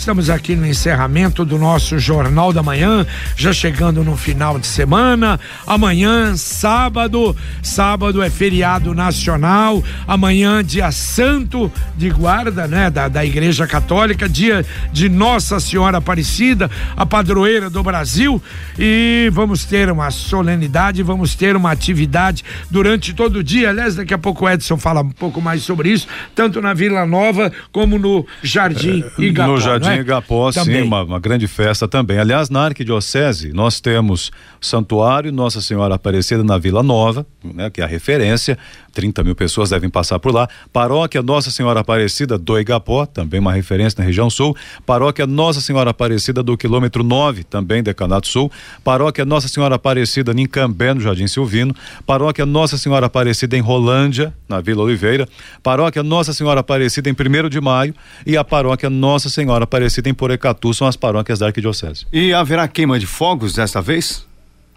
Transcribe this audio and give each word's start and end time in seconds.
Estamos 0.00 0.30
aqui 0.30 0.56
no 0.56 0.66
encerramento 0.66 1.44
do 1.44 1.58
nosso 1.58 1.98
Jornal 1.98 2.54
da 2.54 2.62
Manhã, 2.62 3.06
já 3.36 3.52
chegando 3.52 4.02
no 4.02 4.16
final 4.16 4.58
de 4.58 4.66
semana. 4.66 5.38
Amanhã, 5.66 6.34
sábado, 6.38 7.36
sábado 7.62 8.22
é 8.22 8.30
feriado 8.30 8.94
nacional. 8.94 9.84
Amanhã, 10.08 10.64
dia 10.64 10.90
santo 10.90 11.70
de 11.98 12.08
guarda, 12.08 12.66
né, 12.66 12.88
da, 12.88 13.08
da 13.08 13.22
Igreja 13.26 13.66
Católica, 13.66 14.26
dia 14.26 14.64
de 14.90 15.10
Nossa 15.10 15.60
Senhora 15.60 15.98
Aparecida, 15.98 16.70
a 16.96 17.04
padroeira 17.04 17.68
do 17.68 17.82
Brasil. 17.82 18.42
E 18.78 19.28
vamos 19.34 19.66
ter 19.66 19.90
uma 19.90 20.10
solenidade, 20.10 21.02
vamos 21.02 21.34
ter 21.34 21.54
uma 21.54 21.72
atividade 21.72 22.42
durante 22.70 23.12
todo 23.12 23.40
o 23.40 23.44
dia. 23.44 23.68
Aliás, 23.68 23.96
daqui 23.96 24.14
a 24.14 24.18
pouco 24.18 24.46
o 24.46 24.48
Edson 24.48 24.78
fala 24.78 25.02
um 25.02 25.10
pouco 25.10 25.42
mais 25.42 25.62
sobre 25.62 25.90
isso, 25.90 26.08
tanto 26.34 26.62
na 26.62 26.72
Vila 26.72 27.04
Nova 27.04 27.52
como 27.70 27.98
no 27.98 28.26
Jardim 28.42 29.04
é, 29.18 29.22
Igapó. 29.22 29.52
No 29.52 29.60
Jardim 29.60 29.89
em 29.96 30.00
Igapó, 30.00 30.50
sim, 30.52 30.82
uma, 30.82 31.02
uma, 31.02 31.18
grande 31.18 31.46
festa 31.46 31.86
também. 31.86 32.18
Aliás, 32.18 32.50
na 32.50 32.64
Arquidiocese, 32.64 33.52
nós 33.52 33.80
temos 33.80 34.30
Santuário 34.60 35.32
Nossa 35.32 35.60
Senhora 35.60 35.94
Aparecida 35.94 36.42
na 36.44 36.58
Vila 36.58 36.82
Nova, 36.82 37.26
né, 37.42 37.70
que 37.70 37.80
é 37.80 37.84
a 37.84 37.86
referência, 37.86 38.58
30 38.92 39.24
mil 39.24 39.34
pessoas 39.34 39.70
devem 39.70 39.88
passar 39.88 40.18
por 40.18 40.32
lá. 40.32 40.48
Paróquia 40.72 41.22
Nossa 41.22 41.50
Senhora 41.50 41.80
Aparecida 41.80 42.36
do 42.36 42.58
Igapó, 42.58 43.06
também 43.06 43.40
uma 43.40 43.52
referência 43.52 43.98
na 44.00 44.04
região 44.04 44.28
sul. 44.28 44.56
Paróquia 44.84 45.26
Nossa 45.26 45.60
Senhora 45.60 45.90
Aparecida 45.90 46.42
do 46.42 46.56
quilômetro 46.56 47.02
9, 47.02 47.44
também 47.44 47.82
Decanato 47.82 48.28
Sul. 48.28 48.50
Paróquia 48.84 49.24
Nossa 49.24 49.48
Senhora 49.48 49.76
Aparecida 49.76 50.32
em 50.32 50.46
Cambé, 50.46 50.92
no 50.92 51.00
Jardim 51.00 51.26
Silvino. 51.26 51.74
Paróquia 52.06 52.44
Nossa 52.44 52.76
Senhora 52.76 53.06
Aparecida 53.06 53.56
em 53.56 53.60
Rolândia, 53.60 54.34
na 54.48 54.60
Vila 54.60 54.82
Oliveira. 54.82 55.28
Paróquia 55.62 56.02
Nossa 56.02 56.32
Senhora 56.32 56.60
Aparecida 56.60 57.08
em 57.08 57.12
1 57.12 57.48
de 57.48 57.60
Maio. 57.60 57.94
E 58.26 58.36
a 58.36 58.44
Paróquia 58.44 58.90
Nossa 58.90 59.28
Senhora 59.28 59.64
Aparecida 59.64 59.79
em 60.06 60.14
Porecatu 60.14 60.72
são 60.74 60.86
as 60.86 60.96
paróquias 60.96 61.38
da 61.38 61.46
Arquidiocese. 61.46 62.06
E 62.12 62.32
haverá 62.32 62.66
queima 62.68 62.98
de 62.98 63.06
fogos 63.06 63.54
desta 63.54 63.80
vez? 63.80 64.26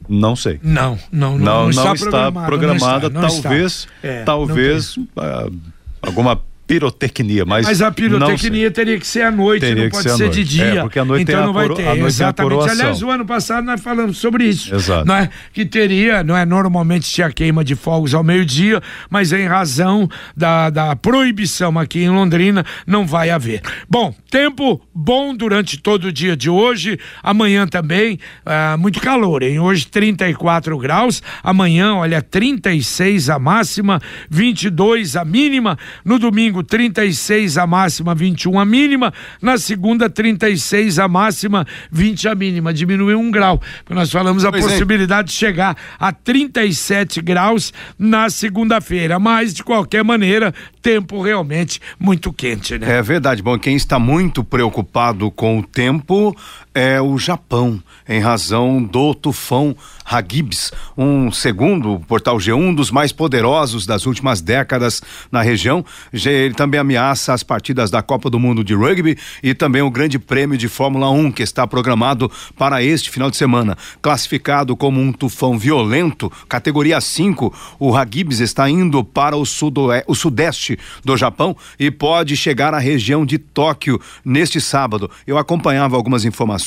Não 0.08 0.36
sei. 0.36 0.60
Não, 0.62 1.00
não, 1.12 1.38
não, 1.38 1.46
não, 1.46 1.64
não 1.64 1.70
está, 1.70 1.94
está 1.94 2.32
programada. 2.32 3.10
Não 3.10 3.28
está, 3.28 3.42
talvez, 3.42 3.74
está. 3.74 4.08
É, 4.08 4.24
talvez 4.24 4.98
uh, 4.98 5.54
alguma 6.02 6.42
pirotecnia, 6.66 7.46
mas 7.46 7.66
mas 7.66 7.82
a 7.82 7.92
pirotecnia 7.92 8.72
teria 8.72 9.00
que 9.00 9.06
ser 9.06 9.24
à 9.24 9.32
noite, 9.32 9.62
teria 9.62 9.84
não 9.84 9.90
pode 9.90 10.04
ser, 10.04 10.18
ser 10.18 10.30
de 10.30 10.44
dia. 10.44 10.64
É, 10.64 10.82
porque 10.82 11.00
a 11.00 11.06
noite 11.06 11.24
então 11.24 11.46
não 11.46 11.54
vai 11.54 11.68
ter. 11.70 11.98
Exatamente. 11.98 12.70
Aliás, 12.70 13.02
o 13.02 13.10
ano 13.10 13.26
passado 13.26 13.66
nós 13.66 13.82
falamos 13.82 14.18
sobre 14.18 14.46
isso. 14.46 14.74
Exato. 14.74 15.06
Não 15.06 15.16
é 15.16 15.30
que 15.52 15.66
teria, 15.66 16.24
não 16.24 16.38
é 16.38 16.46
normalmente 16.46 17.10
tinha 17.10 17.32
queima 17.32 17.64
de 17.64 17.76
fogos 17.76 18.14
ao 18.14 18.24
meio-dia, 18.24 18.82
mas 19.10 19.32
em 19.34 19.46
razão 19.48 20.08
da, 20.36 20.70
da 20.70 20.96
proibição 20.96 21.78
aqui 21.80 22.04
em 22.04 22.10
Londrina 22.10 22.66
não 22.86 23.06
vai 23.06 23.30
haver. 23.30 23.62
Bom, 23.90 24.14
tempo 24.30 24.82
bom 24.94 25.36
durante 25.36 25.78
todo 25.78 26.06
o 26.06 26.12
dia 26.12 26.38
de 26.38 26.50
hoje, 26.50 27.00
amanhã 27.22 27.68
também 27.68 28.20
ah, 28.46 28.78
muito 28.78 29.00
calor, 29.00 29.44
hein? 29.44 29.60
Hoje 29.60 29.88
34 29.88 30.78
graus, 30.78 31.22
amanhã, 31.44 31.96
olha, 31.96 32.22
36 32.22 33.30
a 33.30 33.40
máxima, 33.40 34.02
22 34.30 35.16
a 35.16 35.26
mínima, 35.26 35.78
no 36.06 36.20
domingo 36.20 36.53
domingo 36.54 36.64
36 36.64 37.58
a 37.58 37.66
máxima, 37.66 38.14
21 38.14 38.60
a 38.60 38.66
mínima. 38.66 39.12
Na 39.42 39.58
segunda, 39.58 40.10
36 40.10 41.00
a 41.00 41.08
máxima, 41.08 41.66
20 41.92 42.28
a 42.28 42.36
mínima. 42.36 42.74
Diminuiu 42.74 43.20
um 43.20 43.32
grau. 43.32 43.60
Nós 43.90 44.12
falamos 44.12 44.46
a 44.46 44.52
pois 44.52 44.64
é. 44.64 44.70
possibilidade 44.70 45.30
é. 45.30 45.32
de 45.32 45.34
chegar 45.34 45.76
a 46.00 46.12
37 46.12 47.22
graus 47.22 47.74
na 47.98 48.30
segunda-feira. 48.30 49.18
Mas, 49.18 49.54
de 49.54 49.64
qualquer 49.64 50.04
maneira, 50.04 50.54
tempo 50.82 51.22
realmente 51.22 51.82
muito 52.00 52.32
quente, 52.32 52.78
né? 52.78 52.98
É 52.98 53.02
verdade. 53.02 53.42
Bom, 53.42 53.58
quem 53.58 53.76
está 53.76 53.98
muito 53.98 54.44
preocupado 54.44 55.32
com 55.32 55.60
o 55.60 55.64
tempo 55.64 56.36
é 56.74 57.00
o 57.00 57.18
Japão, 57.18 57.82
em 58.10 58.20
razão 58.20 58.82
do 58.82 59.14
tufão 59.14 59.76
Hagibis, 60.04 60.72
um 60.98 61.32
segundo 61.32 62.00
portal 62.08 62.38
G1 62.38 62.56
um 62.56 62.74
dos 62.74 62.92
mais 62.92 63.12
poderosos 63.12 63.86
das 63.86 64.06
últimas 64.06 64.42
décadas 64.42 65.02
na 65.32 65.42
região. 65.42 65.86
Ele 66.12 66.54
também 66.54 66.80
ameaça 66.80 67.34
as 67.34 67.44
partidas 67.44 67.92
da 67.92 68.02
Copa 68.02 68.30
do 68.30 68.40
Mundo 68.40 68.64
de 68.64 68.74
Rugby 68.74 69.18
e 69.42 69.54
também 69.54 69.82
o 69.82 69.92
Grande 69.92 70.18
Prêmio 70.18 70.58
de 70.58 70.68
Fórmula 70.68 71.10
1 71.10 71.32
que 71.32 71.44
está 71.44 71.66
programado 71.68 72.32
para 72.58 72.84
este 72.84 73.10
final 73.10 73.30
de 73.30 73.38
semana. 73.38 73.78
Classificado 74.02 74.76
como 74.76 75.00
um 75.00 75.12
tufão 75.12 75.58
violento, 75.58 76.32
categoria 76.50 77.00
5, 77.00 77.54
o 77.80 77.96
Hagibis 77.96 78.40
está 78.40 78.70
indo 78.70 79.04
para 79.04 79.38
o, 79.38 79.46
sudoeste, 79.46 80.06
o 80.08 80.16
sudeste 80.16 80.80
do 81.04 81.16
Japão 81.16 81.56
e 81.80 81.92
pode 81.92 82.36
chegar 82.36 82.74
à 82.74 82.80
região 82.80 83.26
de 83.26 83.38
Tóquio 83.38 84.00
neste 84.26 84.60
sábado. 84.60 85.10
Eu 85.28 85.38
acompanhava 85.38 85.96
algumas 85.96 86.26
informações. 86.26 86.63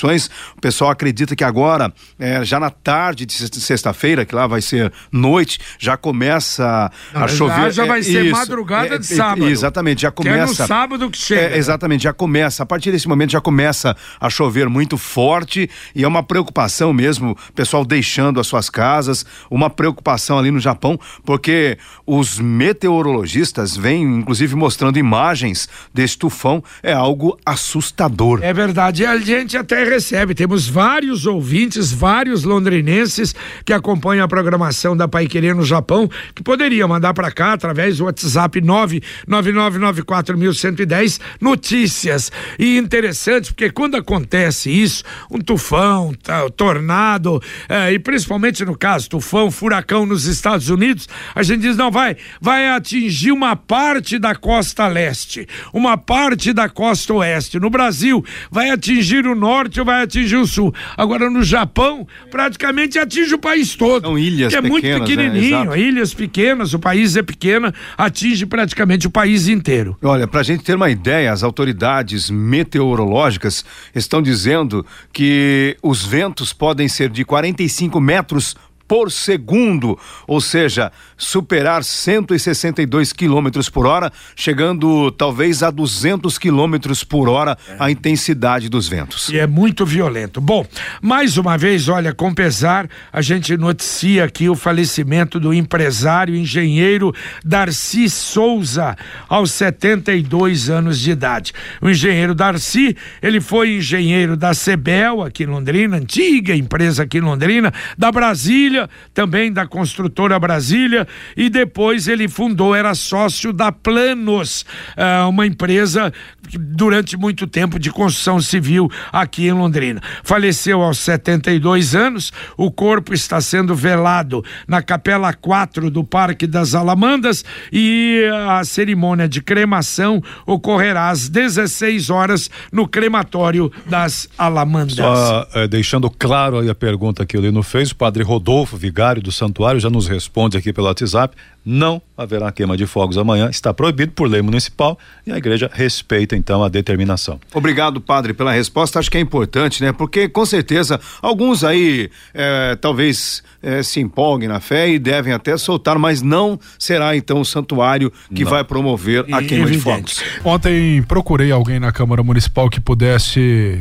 O 0.57 0.61
pessoal 0.61 0.91
acredita 0.91 1.35
que 1.35 1.45
agora, 1.45 1.93
é, 2.19 2.45
já 2.45 2.59
na 2.61 2.71
tarde 2.71 3.27
de 3.27 3.33
sexta-feira, 3.61 4.25
que 4.25 4.35
lá 4.35 4.47
vai 4.47 4.61
ser 4.61 4.93
noite, 5.11 5.59
já 5.79 5.97
começa 5.97 6.91
Não, 7.13 7.25
a 7.25 7.29
chover. 7.29 7.73
Já 7.73 7.85
vai 7.85 8.01
é, 8.01 8.03
ser 8.03 8.25
isso, 8.27 8.37
madrugada 8.37 8.95
é, 8.95 8.99
de 8.99 9.07
sábado. 9.07 9.49
Exatamente, 9.49 10.03
já 10.03 10.11
começa. 10.11 10.37
Que 10.37 10.43
é 10.43 10.47
no 10.47 10.55
sábado 10.55 11.11
que 11.11 11.19
chega. 11.19 11.55
É, 11.55 11.59
exatamente, 11.59 12.05
já 12.05 12.13
começa. 12.13 12.63
A 12.63 12.67
partir 12.67 12.91
desse 12.93 13.09
momento 13.09 13.31
já 13.33 13.41
começa 13.41 13.97
a 14.21 14.31
chover 14.31 14.69
muito 14.69 14.97
forte 14.97 15.69
e 15.95 16.05
é 16.05 16.09
uma 16.09 16.23
preocupação 16.23 16.93
mesmo, 16.93 17.37
pessoal 17.55 17.85
deixando 17.85 18.41
as 18.41 18.47
suas 18.47 18.69
casas, 18.69 19.25
uma 19.51 19.71
preocupação 19.71 20.39
ali 20.39 20.51
no 20.51 20.61
Japão, 20.61 20.99
porque 21.25 21.79
os 22.07 22.39
meteorologistas 22.39 23.77
vêm, 23.77 24.03
inclusive, 24.03 24.55
mostrando 24.55 24.99
imagens 24.99 25.69
desse 25.93 26.17
tufão, 26.19 26.63
é 26.83 26.93
algo 26.93 27.39
assustador. 27.45 28.41
É 28.43 28.53
verdade, 28.53 29.05
a 29.05 29.19
gente 29.19 29.57
até 29.57 29.85
recebe, 29.89 30.35
temos 30.35 30.69
vários 30.69 31.25
ouvintes, 31.27 31.93
vários 31.93 32.45
londrinenses 32.45 33.35
que 33.65 33.73
acompanham 33.73 34.25
a 34.25 34.29
programação 34.29 34.97
da 34.97 35.09
Pai 35.09 35.27
Querer 35.27 35.55
no 35.55 35.65
Japão, 35.65 36.09
que 36.35 36.43
poderia 36.43 36.87
mandar 36.87 37.15
para 37.15 37.31
cá 37.31 37.53
através 37.53 37.97
do 37.99 38.05
WhatsApp 38.05 38.61
99994110 38.61 41.21
notícias. 41.41 42.31
E 42.59 42.79
interessante, 42.79 43.53
porque 43.53 43.71
quando 43.71 43.97
acontece 43.97 44.71
isso, 44.71 45.05
um 45.31 45.39
tufão, 45.39 46.15
tá, 46.23 46.49
tornado, 46.51 47.43
é, 47.69 47.93
e 47.93 47.99
principalmente 47.99 48.65
no 48.65 48.77
caso, 48.77 49.09
tufão, 49.09 49.51
furacão 49.51 50.07
nos 50.07 50.27
Estados 50.27 50.69
Unidos, 50.69 51.09
a 51.35 51.43
gente 51.43 51.63
diz, 51.63 51.77
não, 51.77 51.91
vai, 51.91 52.17
vai 52.41 52.69
atingir 52.69 53.33
uma 53.33 53.57
parte 53.57 54.19
da 54.19 54.35
costa 54.35 54.87
leste, 54.87 55.49
uma 55.73 55.97
parte 55.97 56.53
da 56.53 56.69
costa 56.69 57.15
oeste. 57.15 57.59
No 57.59 57.71
Brasil, 57.71 58.25
vai 58.51 58.71
atingir 58.71 59.27
o 59.27 59.35
norte 59.35 59.76
vai 59.85 60.03
atingir 60.03 60.37
o 60.37 60.47
sul. 60.47 60.75
Agora, 60.97 61.29
no 61.31 61.43
Japão, 61.43 62.07
praticamente 62.31 62.99
atinge 62.99 63.35
o 63.35 63.39
país 63.39 63.75
todo. 63.75 64.05
São 64.05 64.19
ilhas 64.19 64.53
que 64.53 64.57
é 64.57 64.61
muito 64.61 64.87
né? 64.87 64.99
pequenininho, 64.99 65.71
né? 65.71 65.79
ilhas 65.79 66.15
pequenas, 66.15 66.75
o 66.75 66.79
país 66.79 67.17
é 67.17 67.23
pequeno, 67.23 67.73
atinge 67.97 68.47
praticamente 68.47 69.07
o 69.07 69.11
país 69.11 69.49
inteiro. 69.49 69.97
Olha, 70.03 70.27
para 70.27 70.41
a 70.41 70.45
gente 70.45 70.65
ter 70.65 70.77
uma 70.77 70.91
ideia, 70.91 71.33
as 71.33 71.43
autoridades 71.43 72.31
meteorológicas 72.31 73.65
estão 73.95 74.23
dizendo 74.23 74.85
que 75.13 75.77
os 75.83 76.05
ventos 76.05 76.53
podem 76.53 76.89
ser 76.89 77.11
de 77.11 77.25
45 77.25 78.01
metros 78.01 78.57
por 78.89 79.11
segundo, 79.11 79.99
ou 80.27 80.41
seja, 80.41 80.93
superar 81.17 81.83
162 81.83 83.13
quilômetros 83.13 83.69
por 83.69 83.87
hora, 83.87 84.13
chegando 84.35 85.11
talvez 85.11 85.63
a 85.63 85.71
200 85.71 86.39
quilômetros 86.39 87.03
por 87.03 87.29
hora 87.29 87.57
é. 87.69 87.77
a 87.79 87.91
intensidade 87.91 88.69
dos 88.69 88.89
ventos. 88.89 89.29
E 89.29 89.39
é 89.39 89.47
muito 89.47 89.85
violento. 89.85 90.41
Bom, 90.41 90.65
mais 91.03 91.37
uma 91.37 91.57
vez, 91.59 91.89
olha, 91.89 92.13
com 92.15 92.33
pesar, 92.33 92.89
a 93.13 93.21
gente 93.21 93.57
noticia 93.57 94.25
aqui 94.25 94.49
o 94.49 94.55
falecimento 94.55 95.41
do 95.41 95.53
empresário 95.53 96.37
engenheiro 96.37 97.13
Darcy 97.45 98.09
Souza, 98.09 98.97
aos 99.29 99.51
72 99.53 100.71
anos 100.71 101.01
de 101.01 101.11
idade. 101.11 101.53
O 101.81 101.89
engenheiro 101.89 102.35
Darcy, 102.35 102.97
ele 103.23 103.41
foi 103.41 103.77
engenheiro 103.77 104.37
da 104.37 104.55
Cebel 104.55 105.23
aqui 105.23 105.45
em 105.45 105.47
Londrina, 105.47 105.97
antiga 105.97 106.55
empresa 106.55 107.03
aqui 107.03 107.19
em 107.19 107.23
Londrina, 107.23 107.73
da 107.97 108.13
Brasília 108.13 108.76
Brasília, 108.77 108.91
também 109.15 109.53
da 109.53 109.67
construtora 109.67 110.39
Brasília, 110.39 111.07
e 111.37 111.49
depois 111.49 112.07
ele 112.07 112.29
fundou, 112.29 112.75
era 112.75 112.95
sócio 112.95 113.53
da 113.53 113.73
Planos, 113.73 114.65
uh, 114.97 115.29
uma 115.29 115.47
empresa 115.47 116.13
durante 116.59 117.17
muito 117.17 117.47
tempo 117.47 117.79
de 117.79 117.91
construção 117.91 118.41
civil 118.41 118.91
aqui 119.13 119.47
em 119.47 119.53
Londrina. 119.53 120.01
Faleceu 120.23 120.83
aos 120.83 120.99
72 120.99 121.95
anos, 121.95 122.33
o 122.57 122.71
corpo 122.71 123.15
está 123.15 123.41
sendo 123.41 123.75
velado 123.75 124.45
na 124.69 124.83
Capela 124.83 125.33
4 125.33 125.91
do 125.91 126.05
Parque 126.05 126.47
das 126.47 126.75
Alamandas 126.75 127.45
e 127.73 128.23
a 128.49 128.65
cerimônia 128.65 129.29
de 129.29 129.41
cremação 129.41 130.23
ocorrerá 130.47 131.09
às 131.09 131.29
16 131.29 132.11
horas 132.11 132.51
no 132.71 132.87
crematório 132.87 133.73
das 133.87 134.29
Alamandas. 134.39 134.97
Só 134.97 135.49
uh, 135.55 135.69
deixando 135.69 136.11
claro 136.11 136.59
aí 136.59 136.71
a 136.71 136.75
pergunta 136.75 137.27
que 137.27 137.37
o 137.37 137.41
Lino 137.41 137.63
fez, 137.63 137.91
o 137.91 137.97
padre 137.97 138.23
Rodolfo 138.23 138.66
Rodolfo 138.67 138.77
Vigário 138.77 139.23
do 139.23 139.31
Santuário 139.31 139.79
já 139.79 139.89
nos 139.89 140.09
responde 140.09 140.59
aqui 140.59 140.73
pelo 140.73 140.89
WhatsApp. 140.89 141.37
Não 141.65 142.03
haverá 142.17 142.51
queima 142.53 142.77
de 142.77 142.87
fogos 142.87 143.17
amanhã, 143.17 143.49
está 143.49 143.73
proibido 143.73 144.13
por 144.13 144.29
lei 144.29 144.43
municipal 144.43 144.99
e 145.27 145.33
a 145.33 145.39
igreja 145.39 145.71
respeita 145.73 146.37
então 146.37 146.63
a 146.63 146.69
determinação. 146.69 147.41
Obrigado, 147.55 148.01
padre, 148.01 148.35
pela 148.35 148.53
resposta. 148.53 148.99
Acho 148.99 149.11
que 149.11 149.17
é 149.17 149.21
importante, 149.21 149.83
né? 149.83 149.93
Porque 149.93 150.29
com 150.29 150.45
certeza 150.45 151.01
alguns 151.23 151.65
aí 151.65 152.11
é, 152.35 152.77
talvez 152.77 153.43
é, 153.63 153.83
se 153.83 154.01
empolguem 154.01 154.49
na 154.49 154.61
fé 154.61 154.89
e 154.89 154.99
devem 154.99 155.33
até 155.33 155.57
soltar, 155.57 155.99
mas 155.99 156.23
não 156.23 156.59
será 156.79 157.17
então 157.17 157.41
o 157.41 157.45
santuário 157.45 158.13
que 158.35 158.45
não. 158.45 158.51
vai 158.51 158.65
promover 158.65 159.25
a 159.33 159.43
queima 159.43 159.71
de 159.71 159.79
fogos. 159.79 160.23
Ontem 160.45 161.03
procurei 161.03 161.51
alguém 161.51 161.81
na 161.81 161.93
Câmara 161.93 162.23
Municipal 162.23 162.69
que 162.69 162.81
pudesse 162.81 163.81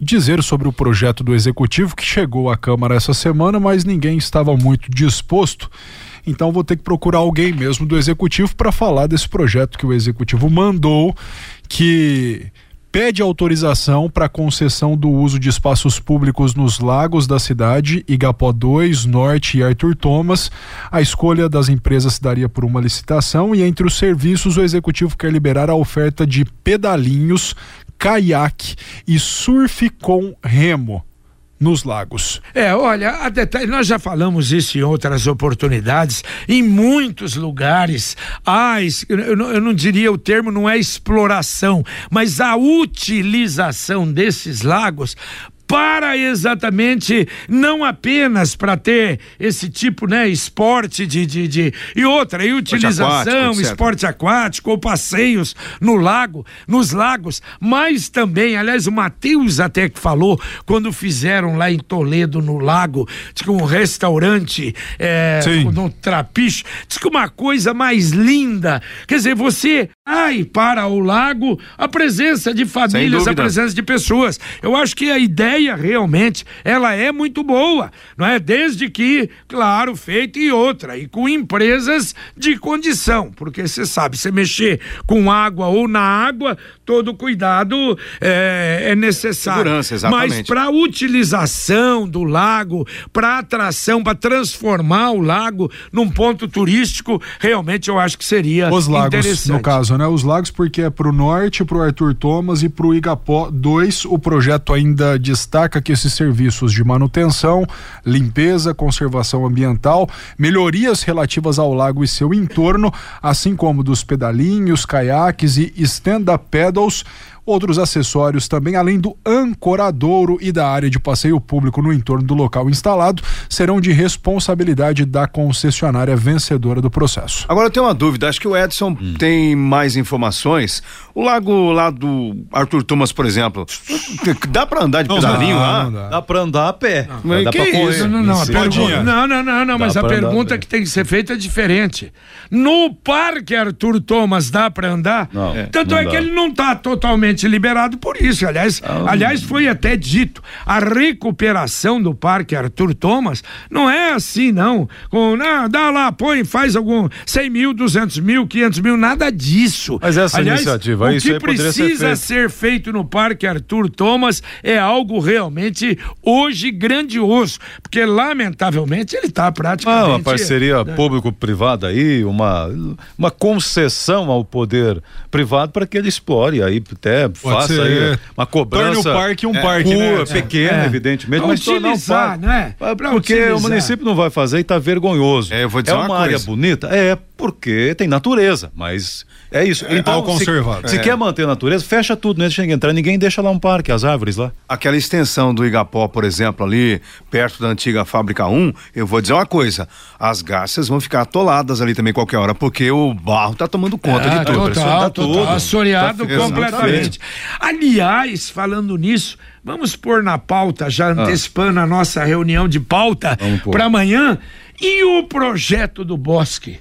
dizer 0.00 0.42
sobre 0.42 0.68
o 0.68 0.72
projeto 0.72 1.22
do 1.22 1.34
executivo 1.34 1.96
que 1.96 2.04
chegou 2.04 2.50
à 2.50 2.56
Câmara 2.56 2.94
essa 2.94 3.14
semana, 3.14 3.58
mas 3.60 3.84
ninguém 3.84 4.18
estava 4.18 4.56
muito 4.56 4.90
disposto. 4.90 5.70
Então 6.26 6.52
vou 6.52 6.64
ter 6.64 6.76
que 6.76 6.82
procurar 6.82 7.18
alguém 7.18 7.52
mesmo 7.52 7.86
do 7.86 7.96
executivo 7.96 8.54
para 8.56 8.72
falar 8.72 9.06
desse 9.06 9.28
projeto 9.28 9.78
que 9.78 9.86
o 9.86 9.92
executivo 9.92 10.48
mandou, 10.48 11.14
que 11.68 12.50
pede 12.94 13.20
autorização 13.20 14.08
para 14.08 14.28
concessão 14.28 14.96
do 14.96 15.10
uso 15.10 15.36
de 15.36 15.48
espaços 15.48 15.98
públicos 15.98 16.54
nos 16.54 16.78
lagos 16.78 17.26
da 17.26 17.40
cidade, 17.40 18.04
Igapó 18.06 18.52
2, 18.52 19.04
Norte 19.04 19.58
e 19.58 19.64
Arthur 19.64 19.96
Thomas. 19.96 20.48
A 20.92 21.00
escolha 21.00 21.48
das 21.48 21.68
empresas 21.68 22.14
se 22.14 22.22
daria 22.22 22.48
por 22.48 22.64
uma 22.64 22.80
licitação 22.80 23.52
e 23.52 23.62
entre 23.62 23.84
os 23.84 23.98
serviços 23.98 24.56
o 24.56 24.62
executivo 24.62 25.18
quer 25.18 25.32
liberar 25.32 25.68
a 25.68 25.74
oferta 25.74 26.24
de 26.24 26.44
pedalinhos, 26.44 27.56
caiaque 27.98 28.76
e 29.06 29.18
surf 29.18 29.88
com 29.90 30.34
remo 30.42 31.04
nos 31.58 31.84
lagos. 31.84 32.42
É, 32.52 32.74
olha, 32.74 33.28
detalhe, 33.30 33.66
nós 33.66 33.86
já 33.86 33.98
falamos 33.98 34.52
isso 34.52 34.76
em 34.76 34.82
outras 34.82 35.26
oportunidades, 35.26 36.22
em 36.46 36.62
muitos 36.62 37.36
lugares, 37.36 38.16
ah, 38.44 38.76
eu, 39.08 39.36
não, 39.36 39.50
eu 39.52 39.60
não 39.60 39.72
diria 39.72 40.12
o 40.12 40.18
termo, 40.18 40.50
não 40.50 40.68
é 40.68 40.76
exploração, 40.76 41.82
mas 42.10 42.40
a 42.40 42.56
utilização 42.56 44.10
desses 44.10 44.62
lagos 44.62 45.16
para 45.66 46.16
exatamente 46.16 47.26
não 47.48 47.84
apenas 47.84 48.54
para 48.54 48.76
ter 48.76 49.18
esse 49.38 49.68
tipo 49.68 50.06
né 50.06 50.28
esporte 50.28 51.06
de, 51.06 51.24
de, 51.24 51.48
de 51.48 51.74
e 51.96 52.04
outra 52.04 52.44
e 52.44 52.52
utilização 52.52 53.04
esporte 53.04 53.28
aquático, 53.30 53.62
esporte 53.62 54.06
aquático 54.06 54.70
ou 54.70 54.78
passeios 54.78 55.56
no 55.80 55.96
lago 55.96 56.44
nos 56.66 56.92
lagos 56.92 57.40
mas 57.58 58.08
também 58.08 58.56
aliás 58.56 58.86
o 58.86 58.92
Matheus 58.92 59.60
até 59.60 59.88
que 59.88 59.98
falou 59.98 60.40
quando 60.66 60.92
fizeram 60.92 61.56
lá 61.56 61.70
em 61.70 61.78
Toledo 61.78 62.42
no 62.42 62.58
lago 62.58 63.08
que 63.34 63.50
um 63.50 63.64
restaurante 63.64 64.74
é, 64.98 65.40
no 65.72 65.90
Trapiche 65.90 66.64
diz 66.88 66.98
que 66.98 67.08
uma 67.08 67.28
coisa 67.28 67.74
mais 67.74 68.10
linda 68.10 68.82
quer 69.06 69.16
dizer 69.16 69.34
você 69.34 69.88
ai 70.06 70.44
para 70.44 70.86
o 70.86 71.00
lago 71.00 71.58
a 71.78 71.88
presença 71.88 72.52
de 72.52 72.66
famílias 72.66 73.26
a 73.26 73.34
presença 73.34 73.74
de 73.74 73.82
pessoas 73.82 74.38
eu 74.62 74.76
acho 74.76 74.94
que 74.94 75.10
a 75.10 75.18
ideia 75.18 75.44
ideia 75.54 75.76
realmente 75.76 76.44
ela 76.64 76.94
é 76.94 77.12
muito 77.12 77.42
boa, 77.42 77.90
não 78.16 78.26
é? 78.26 78.38
Desde 78.38 78.88
que, 78.88 79.28
claro, 79.48 79.96
feita 79.96 80.38
e 80.38 80.50
outra 80.50 80.96
e 80.96 81.06
com 81.06 81.28
empresas 81.28 82.14
de 82.36 82.56
condição, 82.56 83.30
porque 83.34 83.66
você 83.66 83.86
sabe, 83.86 84.16
você 84.16 84.30
mexer 84.30 84.80
com 85.06 85.30
água 85.30 85.66
ou 85.68 85.86
na 85.86 86.00
água, 86.00 86.56
todo 86.84 87.14
cuidado 87.14 87.98
é, 88.20 88.88
é 88.90 88.94
necessário. 88.96 89.64
Segurança, 89.64 89.94
exatamente. 89.94 90.28
Mas 90.28 90.46
para 90.46 90.70
utilização 90.70 92.08
do 92.08 92.24
lago, 92.24 92.86
para 93.12 93.38
atração, 93.38 94.02
para 94.02 94.14
transformar 94.14 95.10
o 95.10 95.20
lago 95.20 95.70
num 95.92 96.08
ponto 96.08 96.48
turístico, 96.48 97.20
realmente 97.38 97.88
eu 97.88 97.98
acho 97.98 98.18
que 98.18 98.24
seria 98.24 98.72
Os 98.72 98.86
lagos, 98.86 99.46
no 99.46 99.60
caso, 99.60 99.93
né? 99.98 100.06
Os 100.06 100.22
lagos 100.22 100.50
porque 100.50 100.82
é 100.82 100.90
para 100.90 101.08
o 101.08 101.12
norte, 101.12 101.64
para 101.64 101.76
o 101.76 101.82
Arthur 101.82 102.14
Thomas 102.14 102.62
e 102.62 102.68
para 102.68 102.86
o 102.86 102.94
Igapó 102.94 103.50
2, 103.50 104.06
o 104.06 104.18
projeto 104.18 104.72
ainda 104.72 105.18
de 105.18 105.34
destaca 105.34 105.82
que 105.82 105.90
esses 105.90 106.12
serviços 106.12 106.72
de 106.72 106.84
manutenção, 106.84 107.66
limpeza, 108.06 108.72
conservação 108.72 109.44
ambiental, 109.44 110.08
melhorias 110.38 111.02
relativas 111.02 111.58
ao 111.58 111.74
lago 111.74 112.04
e 112.04 112.08
seu 112.08 112.32
entorno, 112.32 112.92
assim 113.20 113.56
como 113.56 113.82
dos 113.82 114.04
pedalinhos, 114.04 114.86
caiaques 114.86 115.56
e 115.56 115.72
stand-up 115.78 116.44
pedals, 116.50 117.04
Outros 117.46 117.78
acessórios 117.78 118.48
também, 118.48 118.74
além 118.74 118.98
do 118.98 119.16
ancoradouro 119.24 120.38
e 120.40 120.50
da 120.50 120.66
área 120.66 120.88
de 120.88 120.98
passeio 120.98 121.38
público 121.38 121.82
no 121.82 121.92
entorno 121.92 122.24
do 122.24 122.32
local 122.32 122.70
instalado, 122.70 123.22
serão 123.50 123.80
de 123.80 123.92
responsabilidade 123.92 125.04
da 125.04 125.26
concessionária 125.26 126.16
vencedora 126.16 126.80
do 126.80 126.90
processo. 126.90 127.44
Agora 127.46 127.66
eu 127.66 127.70
tenho 127.70 127.84
uma 127.84 127.92
dúvida, 127.94 128.28
acho 128.28 128.40
que 128.40 128.48
o 128.48 128.56
Edson 128.56 128.96
hum. 128.98 129.14
tem 129.18 129.54
mais 129.54 129.94
informações. 129.94 130.82
O 131.14 131.22
lago 131.22 131.70
lá 131.70 131.90
do 131.90 132.34
Arthur 132.50 132.82
Thomas, 132.82 133.12
por 133.12 133.26
exemplo, 133.26 133.66
dá 134.48 134.64
para 134.66 134.84
andar 134.84 135.02
de 135.02 135.08
não, 135.10 135.16
pedalinho 135.16 135.56
lá? 135.56 135.90
Dá, 135.90 136.08
dá 136.08 136.22
para 136.22 136.40
andar 136.40 136.68
a 136.68 136.72
pé. 136.72 137.06
Não, 137.06 137.20
mas 137.24 137.44
dá 137.44 137.50
que 137.50 137.58
isso? 137.58 138.08
Não, 138.08 138.22
não, 138.22 138.46
pergunta, 138.46 139.02
não, 139.02 139.26
não, 139.26 139.42
não, 139.42 139.64
não, 139.66 139.78
mas 139.78 139.96
a 139.96 140.02
pergunta 140.02 140.56
que 140.56 140.66
tem 140.66 140.82
que 140.82 140.88
ser 140.88 141.04
feita 141.04 141.34
é 141.34 141.36
diferente. 141.36 142.10
No 142.50 142.94
parque 142.94 143.54
Arthur 143.54 144.00
Thomas 144.00 144.50
dá 144.50 144.70
para 144.70 144.90
andar? 144.90 145.28
Não, 145.32 145.52
Tanto 145.70 145.94
é 145.94 146.06
que 146.06 146.16
ele 146.16 146.30
não 146.30 146.48
está 146.48 146.74
totalmente 146.74 147.33
liberado 147.42 147.98
por 147.98 148.16
isso. 148.16 148.46
Aliás, 148.46 148.80
oh. 148.82 149.08
aliás, 149.08 149.42
foi 149.42 149.68
até 149.68 149.96
dito, 149.96 150.42
a 150.64 150.78
recuperação 150.78 152.00
do 152.00 152.14
Parque 152.14 152.54
Arthur 152.54 152.94
Thomas 152.94 153.42
não 153.70 153.90
é 153.90 154.12
assim, 154.12 154.52
não. 154.52 154.88
Com, 155.10 155.36
ah, 155.40 155.68
dá 155.68 155.90
lá, 155.90 156.12
põe, 156.12 156.44
faz 156.44 156.76
algum 156.76 157.08
100 157.26 157.50
mil, 157.50 157.74
200 157.74 158.18
mil, 158.20 158.46
500 158.46 158.78
mil, 158.80 158.96
nada 158.96 159.30
disso. 159.30 159.98
Mas 160.00 160.16
essa 160.16 160.38
aliás, 160.38 160.60
iniciativa, 160.60 161.06
o 161.06 161.12
isso 161.12 161.32
que 161.32 161.40
precisa 161.40 162.16
ser 162.16 162.16
feito. 162.16 162.16
ser 162.16 162.50
feito 162.50 162.92
no 162.92 163.04
Parque 163.04 163.46
Arthur 163.46 163.90
Thomas 163.90 164.42
é 164.62 164.78
algo 164.78 165.18
realmente 165.18 165.98
hoje 166.22 166.70
grandioso, 166.70 167.58
porque 167.82 168.04
lamentavelmente 168.04 169.16
ele 169.16 169.26
está 169.26 169.50
praticamente. 169.50 170.04
Ah, 170.04 170.08
uma 170.08 170.20
parceria 170.20 170.84
né? 170.84 170.94
público-privada 170.94 171.88
aí, 171.88 172.24
uma, 172.24 172.68
uma 173.18 173.30
concessão 173.30 174.30
ao 174.30 174.44
poder 174.44 175.02
privado 175.30 175.72
para 175.72 175.86
que 175.86 175.96
ele 175.98 176.08
explore 176.08 176.62
aí 176.62 176.82
até 176.92 177.23
faça 177.32 177.72
aí 177.72 178.18
uma 178.36 178.46
cobrança. 178.46 179.02
Torne 179.02 179.16
o 179.16 179.20
parque 179.20 179.46
um 179.46 179.54
é, 179.54 179.62
parque, 179.62 179.94
né? 179.94 180.24
pequeno, 180.24 180.78
é. 180.78 180.86
evidentemente, 180.86 181.46
mas 181.46 181.66
um 181.66 181.98
parque. 182.06 182.46
Né? 182.46 182.74
Porque 182.78 183.34
utilizar. 183.34 183.56
o 183.56 183.60
município 183.60 184.04
não 184.04 184.14
vai 184.14 184.30
fazer 184.30 184.58
e 184.58 184.60
está 184.60 184.78
vergonhoso. 184.78 185.52
É, 185.52 185.64
eu 185.64 185.68
vou 185.68 185.82
dizer 185.82 185.94
é 185.94 185.98
uma, 185.98 186.06
uma 186.06 186.18
área 186.18 186.38
bonita? 186.38 186.88
É, 186.88 187.16
porque 187.36 187.94
tem 187.96 188.06
natureza, 188.06 188.70
mas 188.74 189.26
é 189.50 189.64
isso. 189.64 189.84
É, 189.86 189.98
então, 189.98 190.22
conservado. 190.22 190.88
Se, 190.88 190.96
se, 190.96 191.02
quer 191.02 191.16
manter 191.16 191.44
a 191.44 191.46
natureza, 191.48 191.84
fecha 191.84 192.16
tudo, 192.16 192.38
né? 192.38 192.46
Deixa 192.46 192.64
entrar, 192.64 192.92
ninguém 192.92 193.18
deixa 193.18 193.42
lá 193.42 193.50
um 193.50 193.58
parque, 193.58 193.90
as 193.90 194.04
árvores 194.04 194.36
lá. 194.36 194.52
Aquela 194.68 194.96
extensão 194.96 195.52
do 195.54 195.64
Igapó, 195.64 196.08
por 196.08 196.24
exemplo, 196.24 196.64
ali 196.64 197.00
perto 197.30 197.60
da 197.60 197.68
antiga 197.68 198.04
fábrica 198.04 198.46
1, 198.46 198.72
eu 198.94 199.06
vou 199.06 199.20
dizer 199.20 199.34
uma 199.34 199.46
coisa, 199.46 199.88
as 200.18 200.42
garças 200.42 200.88
vão 200.88 201.00
ficar 201.00 201.22
atoladas 201.22 201.80
ali 201.80 201.94
também 201.94 202.12
qualquer 202.12 202.38
hora, 202.38 202.54
porque 202.54 202.90
o 202.90 203.12
barro 203.12 203.54
tá 203.54 203.66
tomando 203.66 203.98
conta 203.98 204.28
de 204.28 204.44
tudo. 204.44 204.68
Total, 204.74 205.00
tá 205.00 205.10
tudo. 205.10 205.48
assoreado 205.48 206.26
tá 206.26 206.36
completamente. 206.36 207.13
Aliás, 207.58 208.50
falando 208.50 208.96
nisso, 208.96 209.38
vamos 209.62 209.96
pôr 209.96 210.22
na 210.22 210.38
pauta, 210.38 210.90
já 210.90 211.08
ah. 211.08 211.10
antecipando 211.10 211.80
a 211.80 211.86
nossa 211.86 212.24
reunião 212.24 212.68
de 212.68 212.80
pauta 212.80 213.36
para 213.70 213.84
amanhã, 213.84 214.38
e 214.80 215.04
o 215.04 215.24
projeto 215.24 216.04
do 216.04 216.16
Bosque? 216.16 216.80